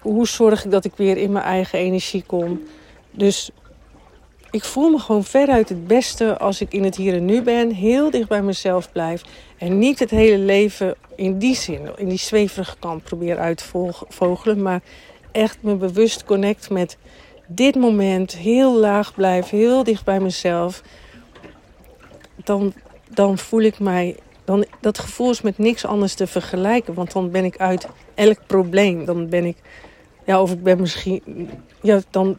hoe 0.01 0.27
zorg 0.27 0.65
ik 0.65 0.71
dat 0.71 0.85
ik 0.85 0.93
weer 0.97 1.17
in 1.17 1.33
mijn 1.33 1.45
eigen 1.45 1.79
energie 1.79 2.25
kom. 2.27 2.63
Dus 3.11 3.51
ik 4.51 4.65
voel 4.65 4.91
me 4.91 4.99
gewoon 4.99 5.25
veruit 5.25 5.69
het 5.69 5.87
beste 5.87 6.39
als 6.39 6.61
ik 6.61 6.73
in 6.73 6.85
het 6.85 6.97
hier 6.97 7.15
en 7.15 7.25
nu 7.25 7.43
ben, 7.43 7.71
heel 7.71 8.11
dicht 8.11 8.29
bij 8.29 8.43
mezelf 8.43 8.93
blijf 8.93 9.23
en 9.59 9.79
niet 9.79 9.99
het 9.99 10.11
hele 10.11 10.39
leven 10.39 10.95
in 11.17 11.39
die 11.39 11.55
zin, 11.55 11.81
in 11.97 12.09
die 12.09 12.19
zweverige 12.19 12.77
kant 12.79 13.03
probeer 13.03 13.39
uit 13.39 13.57
te 13.57 13.93
vogelen, 14.09 14.63
maar 14.63 14.81
echt 15.33 15.59
me 15.61 15.75
bewust 15.75 16.25
connect 16.25 16.71
met 16.71 16.97
dit 17.47 17.75
moment, 17.75 18.37
heel 18.37 18.79
laag 18.79 19.15
blijven, 19.15 19.59
heel 19.59 19.85
dicht 19.85 20.05
bij 20.05 20.21
mezelf. 20.21 20.83
Dan, 22.45 22.73
dan 23.09 23.39
voel 23.39 23.61
ik 23.61 23.79
mij 23.79 24.17
dan 24.47 24.65
dat 24.81 24.99
gevoel 24.99 25.31
is 25.31 25.41
met 25.41 25.59
niks 25.59 25.85
anders 25.85 26.15
te 26.15 26.27
vergelijken. 26.27 26.95
Want 26.95 27.13
dan 27.13 27.31
ben 27.31 27.45
ik 27.45 27.57
uit 27.57 27.89
elk 28.15 28.39
probleem. 28.47 29.05
Dan 29.05 29.29
ben 29.29 29.45
ik, 29.45 29.57
ja, 30.25 30.43
of 30.43 30.53
ik 30.53 30.63
ben 30.63 30.81
misschien, 30.81 31.51
ja, 31.83 32.01
dan 32.11 32.39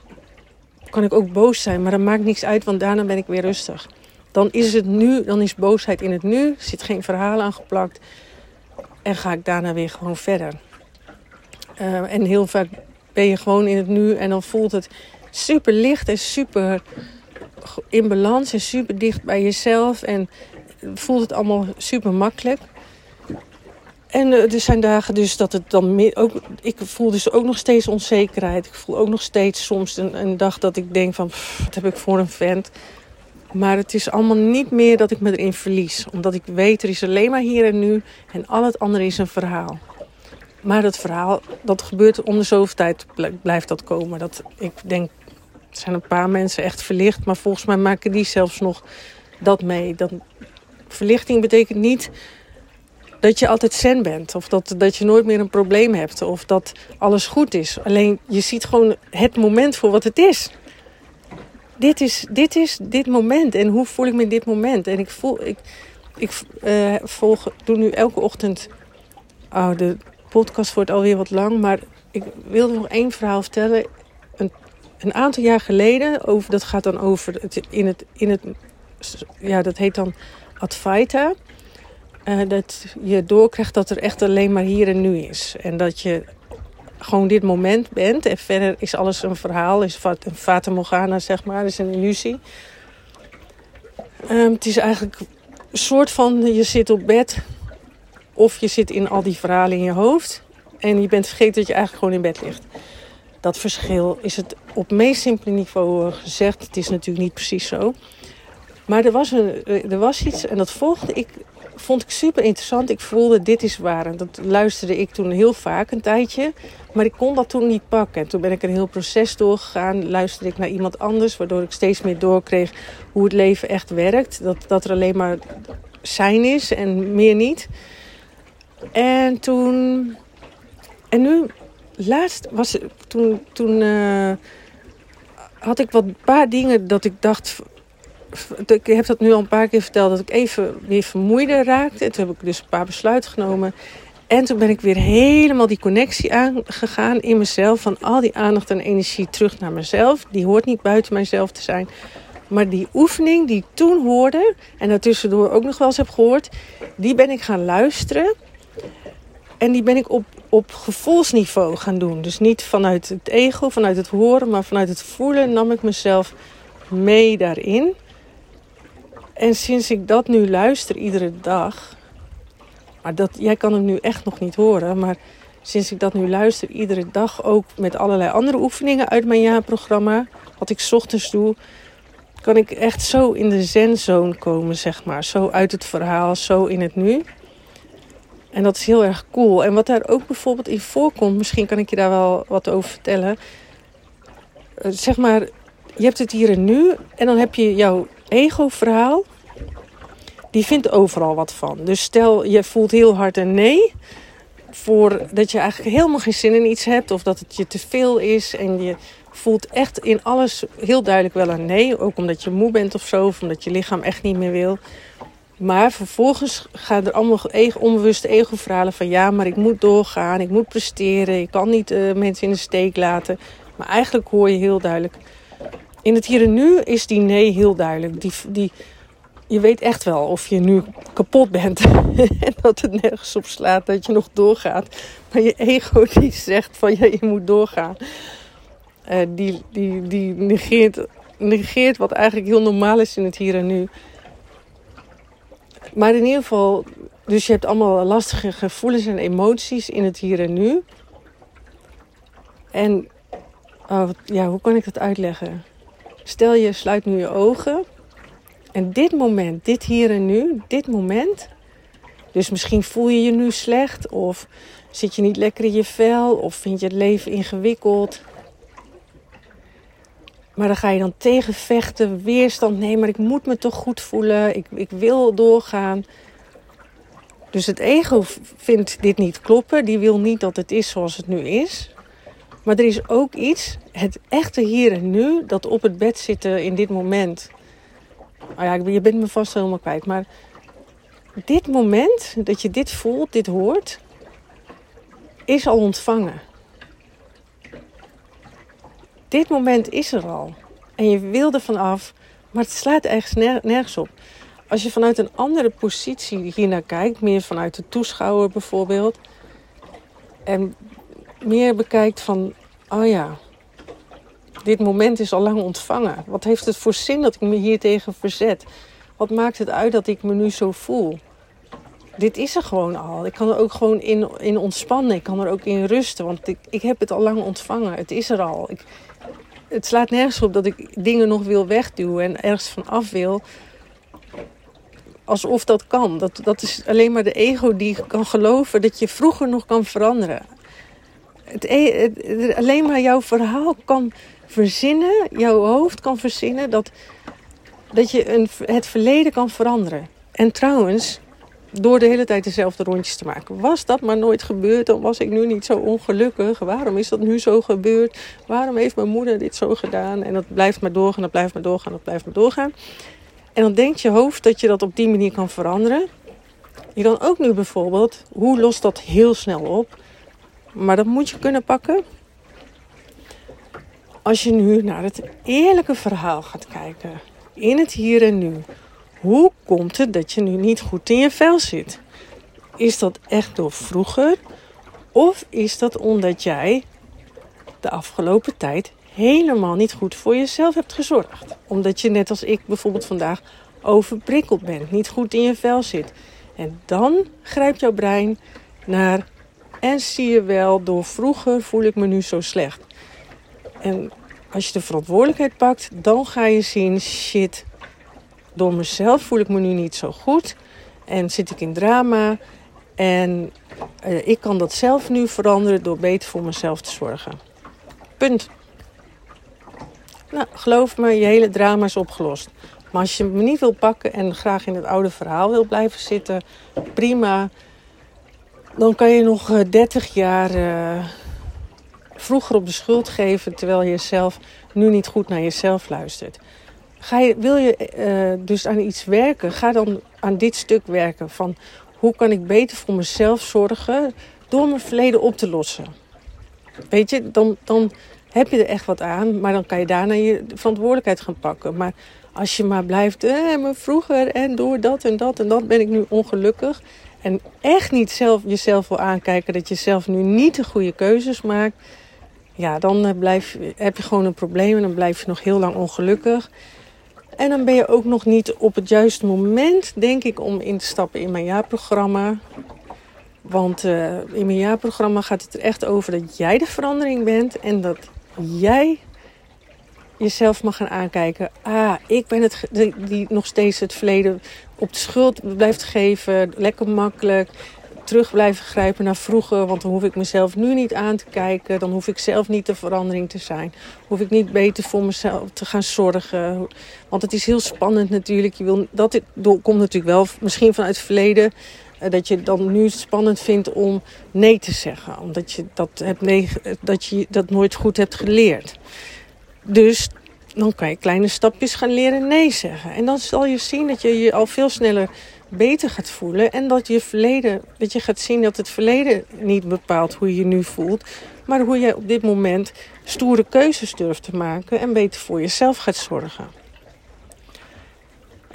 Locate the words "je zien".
406.46-407.02, 513.46-513.88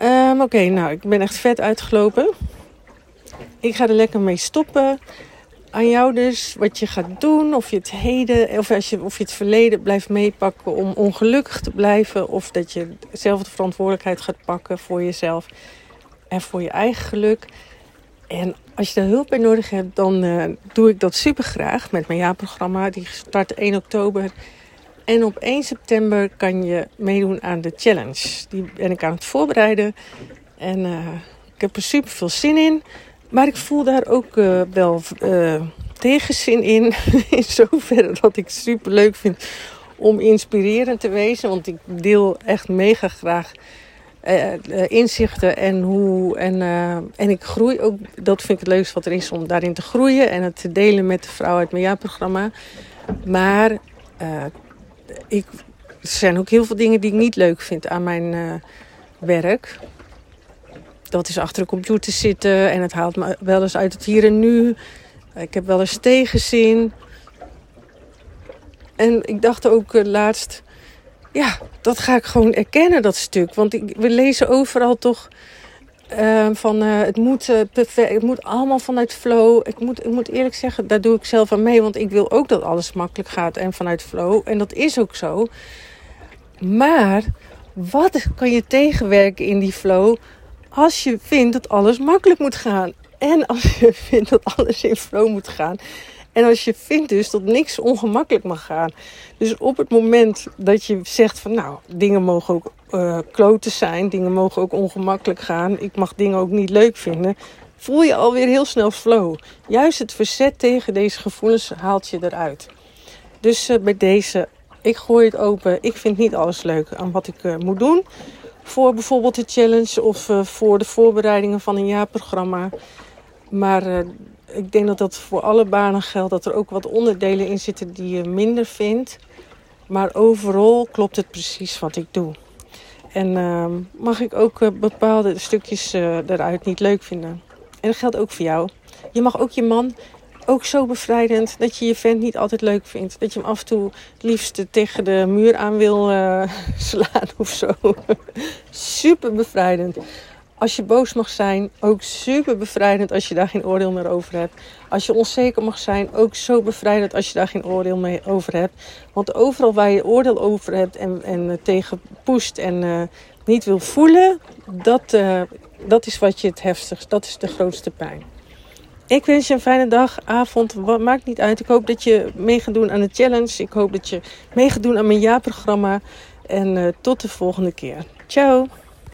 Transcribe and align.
Um, 0.02 0.40
Oké, 0.40 0.64
nou, 0.64 0.90
ik 0.90 1.00
ben 1.00 1.20
echt 1.20 1.36
vet 1.36 1.60
uitgelopen. 1.60 2.30
Ik 3.60 3.74
ga 3.74 3.88
er 3.88 3.94
lekker 3.94 4.20
mee 4.20 4.36
stoppen. 4.36 4.98
Aan 5.72 5.88
jou 5.88 6.14
dus 6.14 6.54
wat 6.58 6.78
je 6.78 6.86
gaat 6.86 7.20
doen, 7.20 7.54
of 7.54 7.70
je 7.70 7.76
het 7.76 7.90
heden, 7.90 8.58
of, 8.58 8.70
als 8.70 8.90
je, 8.90 9.02
of 9.02 9.16
je 9.16 9.22
het 9.22 9.32
verleden 9.32 9.82
blijft 9.82 10.08
meepakken 10.08 10.74
om 10.74 10.92
ongelukkig 10.92 11.60
te 11.60 11.70
blijven, 11.70 12.28
of 12.28 12.50
dat 12.50 12.72
je 12.72 12.96
zelf 13.12 13.42
de 13.42 13.50
verantwoordelijkheid 13.50 14.20
gaat 14.20 14.44
pakken 14.44 14.78
voor 14.78 15.02
jezelf 15.02 15.46
en 16.28 16.40
voor 16.40 16.62
je 16.62 16.70
eigen 16.70 17.04
geluk. 17.04 17.44
En 18.28 18.54
als 18.74 18.92
je 18.92 19.00
daar 19.00 19.08
hulp 19.08 19.28
bij 19.28 19.38
nodig 19.38 19.70
hebt, 19.70 19.96
dan 19.96 20.24
uh, 20.24 20.44
doe 20.72 20.88
ik 20.88 21.00
dat 21.00 21.14
super 21.14 21.44
graag 21.44 21.90
met 21.90 22.06
mijn 22.06 22.18
jaarprogramma. 22.18 22.90
Die 22.90 23.06
start 23.06 23.54
1 23.54 23.74
oktober. 23.74 24.30
En 25.04 25.24
op 25.24 25.36
1 25.36 25.62
september 25.62 26.28
kan 26.36 26.62
je 26.62 26.88
meedoen 26.96 27.42
aan 27.42 27.60
de 27.60 27.72
challenge. 27.76 28.44
Die 28.48 28.64
ben 28.76 28.90
ik 28.90 29.04
aan 29.04 29.14
het 29.14 29.24
voorbereiden. 29.24 29.94
En 30.58 30.78
uh, 30.78 31.06
ik 31.54 31.60
heb 31.60 31.76
er 31.76 31.82
super 31.82 32.10
veel 32.10 32.28
zin 32.28 32.56
in. 32.56 32.82
Maar 33.32 33.46
ik 33.46 33.56
voel 33.56 33.84
daar 33.84 34.06
ook 34.06 34.36
uh, 34.36 34.60
wel 34.72 35.02
tegenzin 35.98 36.62
in. 36.62 36.92
in 37.30 37.42
zoverre 37.42 38.16
dat 38.20 38.36
ik 38.36 38.48
super 38.48 38.92
leuk 38.92 39.14
vind 39.14 39.48
om 39.96 40.20
inspirerend 40.20 41.00
te 41.00 41.08
wezen. 41.08 41.48
Want 41.48 41.66
ik 41.66 41.76
deel 41.84 42.36
echt 42.44 42.68
mega 42.68 43.08
graag 43.08 43.52
uh, 44.28 44.52
inzichten 44.88 45.56
en 45.56 45.82
hoe. 45.82 46.38
En, 46.38 46.60
en 47.16 47.30
ik 47.30 47.42
groei 47.42 47.80
ook. 47.80 47.98
Dat 48.22 48.40
vind 48.40 48.60
ik 48.60 48.66
het 48.66 48.74
leukste 48.74 48.94
wat 48.94 49.06
er 49.06 49.12
is 49.12 49.30
om 49.30 49.46
daarin 49.46 49.74
te 49.74 49.82
groeien 49.82 50.30
en 50.30 50.42
het 50.42 50.56
te 50.56 50.72
delen 50.72 51.06
met 51.06 51.22
de 51.22 51.28
vrouw 51.28 51.56
uit 51.56 51.72
mijn 51.72 51.84
jaarprogramma. 51.84 52.50
Maar 53.24 53.70
ik, 55.28 55.44
er 55.86 56.08
zijn 56.08 56.38
ook 56.38 56.48
heel 56.48 56.64
veel 56.64 56.76
dingen 56.76 57.00
die 57.00 57.12
ik 57.12 57.18
niet 57.18 57.36
leuk 57.36 57.60
vind 57.60 57.88
aan 57.88 58.02
mijn 58.02 58.62
werk. 59.18 59.78
Dat 61.12 61.28
is 61.28 61.38
achter 61.38 61.62
de 61.62 61.68
computer 61.68 62.12
zitten 62.12 62.70
en 62.70 62.82
het 62.82 62.92
haalt 62.92 63.16
me 63.16 63.36
wel 63.40 63.62
eens 63.62 63.76
uit 63.76 63.92
het 63.92 64.04
hier 64.04 64.24
en 64.24 64.38
nu. 64.38 64.74
Ik 65.34 65.54
heb 65.54 65.66
wel 65.66 65.80
eens 65.80 65.96
tegenzin. 65.96 66.92
En 68.96 69.20
ik 69.24 69.42
dacht 69.42 69.66
ook 69.66 69.92
laatst 69.92 70.62
ja, 71.32 71.58
dat 71.80 71.98
ga 71.98 72.16
ik 72.16 72.24
gewoon 72.24 72.52
erkennen, 72.52 73.02
dat 73.02 73.16
stuk. 73.16 73.54
Want 73.54 73.74
ik, 73.74 73.96
we 73.96 74.10
lezen 74.10 74.48
overal 74.48 74.98
toch 74.98 75.28
uh, 76.18 76.48
van 76.52 76.82
uh, 76.82 77.00
het, 77.00 77.16
moet, 77.16 77.52
perfect, 77.72 78.12
het 78.12 78.22
moet 78.22 78.42
allemaal 78.42 78.78
vanuit 78.78 79.14
flow. 79.14 79.60
Ik 79.64 79.80
moet, 79.80 80.04
ik 80.04 80.12
moet 80.12 80.28
eerlijk 80.28 80.54
zeggen, 80.54 80.86
daar 80.86 81.00
doe 81.00 81.16
ik 81.16 81.24
zelf 81.24 81.52
aan 81.52 81.62
mee. 81.62 81.82
Want 81.82 81.96
ik 81.96 82.10
wil 82.10 82.30
ook 82.30 82.48
dat 82.48 82.62
alles 82.62 82.92
makkelijk 82.92 83.28
gaat 83.28 83.56
en 83.56 83.72
vanuit 83.72 84.02
flow. 84.02 84.42
En 84.44 84.58
dat 84.58 84.72
is 84.72 84.98
ook 84.98 85.14
zo. 85.14 85.46
Maar 86.60 87.22
wat 87.72 88.26
kan 88.36 88.50
je 88.50 88.66
tegenwerken 88.66 89.46
in 89.46 89.58
die 89.58 89.72
flow 89.72 90.16
als 90.74 91.04
je 91.04 91.18
vindt 91.22 91.52
dat 91.52 91.68
alles 91.68 91.98
makkelijk 91.98 92.40
moet 92.40 92.56
gaan? 92.56 92.92
En 93.18 93.46
als 93.46 93.78
je 93.78 93.92
vindt 94.08 94.30
dat 94.30 94.56
alles 94.56 94.84
in 94.84 94.96
flow 94.96 95.28
moet 95.28 95.48
gaan. 95.48 95.76
En 96.32 96.44
als 96.44 96.64
je 96.64 96.74
vindt 96.74 97.08
dus 97.08 97.30
dat 97.30 97.42
niks 97.42 97.78
ongemakkelijk 97.78 98.44
mag 98.44 98.64
gaan. 98.64 98.90
Dus 99.36 99.56
op 99.56 99.76
het 99.76 99.90
moment 99.90 100.46
dat 100.56 100.84
je 100.84 101.00
zegt 101.02 101.38
van 101.38 101.54
nou, 101.54 101.76
dingen 101.86 102.22
mogen 102.22 102.54
ook 102.54 102.72
uh, 102.90 103.18
kloten 103.30 103.70
zijn. 103.70 104.08
Dingen 104.08 104.32
mogen 104.32 104.62
ook 104.62 104.72
ongemakkelijk 104.72 105.40
gaan. 105.40 105.80
Ik 105.80 105.96
mag 105.96 106.14
dingen 106.14 106.38
ook 106.38 106.50
niet 106.50 106.70
leuk 106.70 106.96
vinden. 106.96 107.36
Voel 107.76 108.02
je 108.02 108.14
alweer 108.14 108.46
heel 108.46 108.64
snel 108.64 108.90
flow. 108.90 109.34
Juist 109.68 109.98
het 109.98 110.12
verzet 110.12 110.58
tegen 110.58 110.94
deze 110.94 111.18
gevoelens 111.18 111.72
haalt 111.76 112.08
je 112.08 112.18
eruit. 112.20 112.68
Dus 113.40 113.70
uh, 113.70 113.78
bij 113.78 113.96
deze, 113.96 114.48
ik 114.82 114.96
gooi 114.96 115.26
het 115.26 115.36
open. 115.36 115.78
Ik 115.80 115.96
vind 115.96 116.18
niet 116.18 116.34
alles 116.34 116.62
leuk 116.62 116.94
aan 116.94 117.10
wat 117.10 117.26
ik 117.26 117.42
uh, 117.42 117.56
moet 117.56 117.78
doen. 117.78 118.04
Voor 118.62 118.94
bijvoorbeeld 118.94 119.34
de 119.34 119.44
challenge 119.46 120.02
of 120.02 120.30
voor 120.42 120.78
de 120.78 120.84
voorbereidingen 120.84 121.60
van 121.60 121.76
een 121.76 121.86
jaarprogramma. 121.86 122.68
Maar 123.50 123.86
uh, 123.86 123.98
ik 124.46 124.72
denk 124.72 124.86
dat 124.86 124.98
dat 124.98 125.16
voor 125.16 125.40
alle 125.40 125.64
banen 125.64 126.02
geldt. 126.02 126.30
Dat 126.30 126.44
er 126.44 126.54
ook 126.54 126.70
wat 126.70 126.86
onderdelen 126.86 127.46
in 127.46 127.58
zitten 127.58 127.92
die 127.92 128.16
je 128.16 128.24
minder 128.24 128.64
vindt. 128.64 129.18
Maar 129.86 130.14
overal 130.14 130.88
klopt 130.92 131.16
het 131.16 131.30
precies 131.30 131.78
wat 131.78 131.96
ik 131.96 132.06
doe. 132.10 132.34
En 133.12 133.36
uh, 133.36 133.66
mag 133.90 134.20
ik 134.20 134.34
ook 134.34 134.60
uh, 134.60 134.68
bepaalde 134.68 135.38
stukjes 135.38 135.92
eruit 135.92 136.64
niet 136.64 136.80
leuk 136.80 137.02
vinden. 137.02 137.42
En 137.80 137.88
dat 137.88 137.96
geldt 137.96 138.16
ook 138.16 138.30
voor 138.30 138.44
jou. 138.44 138.68
Je 139.12 139.22
mag 139.22 139.38
ook 139.38 139.50
je 139.50 139.62
man 139.62 139.94
ook 140.46 140.64
zo 140.64 140.86
bevrijdend 140.86 141.56
dat 141.58 141.76
je 141.76 141.86
je 141.86 141.94
vent 141.94 142.20
niet 142.20 142.36
altijd 142.36 142.60
leuk 142.60 142.86
vindt. 142.86 143.16
Dat 143.18 143.32
je 143.32 143.40
hem 143.40 143.48
af 143.48 143.60
en 143.60 143.66
toe 143.66 143.90
het 144.12 144.22
liefst 144.22 144.64
tegen 144.70 145.04
de 145.04 145.24
muur 145.28 145.56
aan 145.56 145.76
wil 145.76 146.10
uh, 146.10 146.52
slaan 146.90 147.28
of 147.36 147.48
zo. 147.48 147.70
super 148.70 149.32
bevrijdend. 149.32 149.96
Als 150.54 150.76
je 150.76 150.82
boos 150.82 151.12
mag 151.12 151.28
zijn, 151.28 151.70
ook 151.80 152.02
super 152.02 152.56
bevrijdend 152.58 153.12
als 153.12 153.28
je 153.28 153.34
daar 153.34 153.48
geen 153.48 153.66
oordeel 153.66 153.92
meer 153.92 154.08
over 154.08 154.38
hebt. 154.38 154.60
Als 154.88 155.06
je 155.06 155.14
onzeker 155.14 155.62
mag 155.62 155.78
zijn, 155.78 156.14
ook 156.14 156.34
zo 156.34 156.62
bevrijdend 156.62 157.14
als 157.14 157.28
je 157.28 157.34
daar 157.34 157.48
geen 157.48 157.64
oordeel 157.64 157.96
meer 157.96 158.22
over 158.26 158.56
hebt. 158.56 158.82
Want 159.12 159.34
overal 159.34 159.72
waar 159.72 159.90
je 159.90 160.04
oordeel 160.04 160.40
over 160.40 160.74
hebt 160.74 160.96
en, 160.96 161.22
en 161.22 161.40
uh, 161.40 161.56
tegen 161.62 162.00
poest 162.22 162.58
en 162.58 162.82
uh, 162.82 163.02
niet 163.44 163.64
wil 163.64 163.78
voelen, 163.78 164.40
dat, 164.66 165.16
dat 165.86 166.06
is 166.06 166.18
wat 166.18 166.40
je 166.40 166.48
het 166.48 166.62
heftigst, 166.62 167.10
dat 167.10 167.24
is 167.24 167.38
de 167.38 167.48
grootste 167.48 167.90
pijn. 167.90 168.31
Ik 169.06 169.26
wens 169.26 169.48
je 169.48 169.54
een 169.54 169.60
fijne 169.60 169.86
dag, 169.86 170.18
avond, 170.24 170.98
maakt 170.98 171.24
niet 171.24 171.40
uit. 171.40 171.60
Ik 171.60 171.66
hoop 171.66 171.86
dat 171.86 172.02
je 172.02 172.32
mee 172.34 172.60
gaat 172.60 172.74
doen 172.74 172.90
aan 172.90 173.00
de 173.00 173.08
challenge. 173.12 173.62
Ik 173.62 173.72
hoop 173.72 173.92
dat 173.92 174.08
je 174.08 174.20
mee 174.54 174.70
gaat 174.70 174.82
doen 174.82 174.98
aan 174.98 175.06
mijn 175.06 175.20
jaarprogramma. 175.20 176.00
En 176.46 176.94
tot 177.00 177.20
de 177.20 177.28
volgende 177.28 177.72
keer. 177.72 178.04
Ciao! 178.26 178.66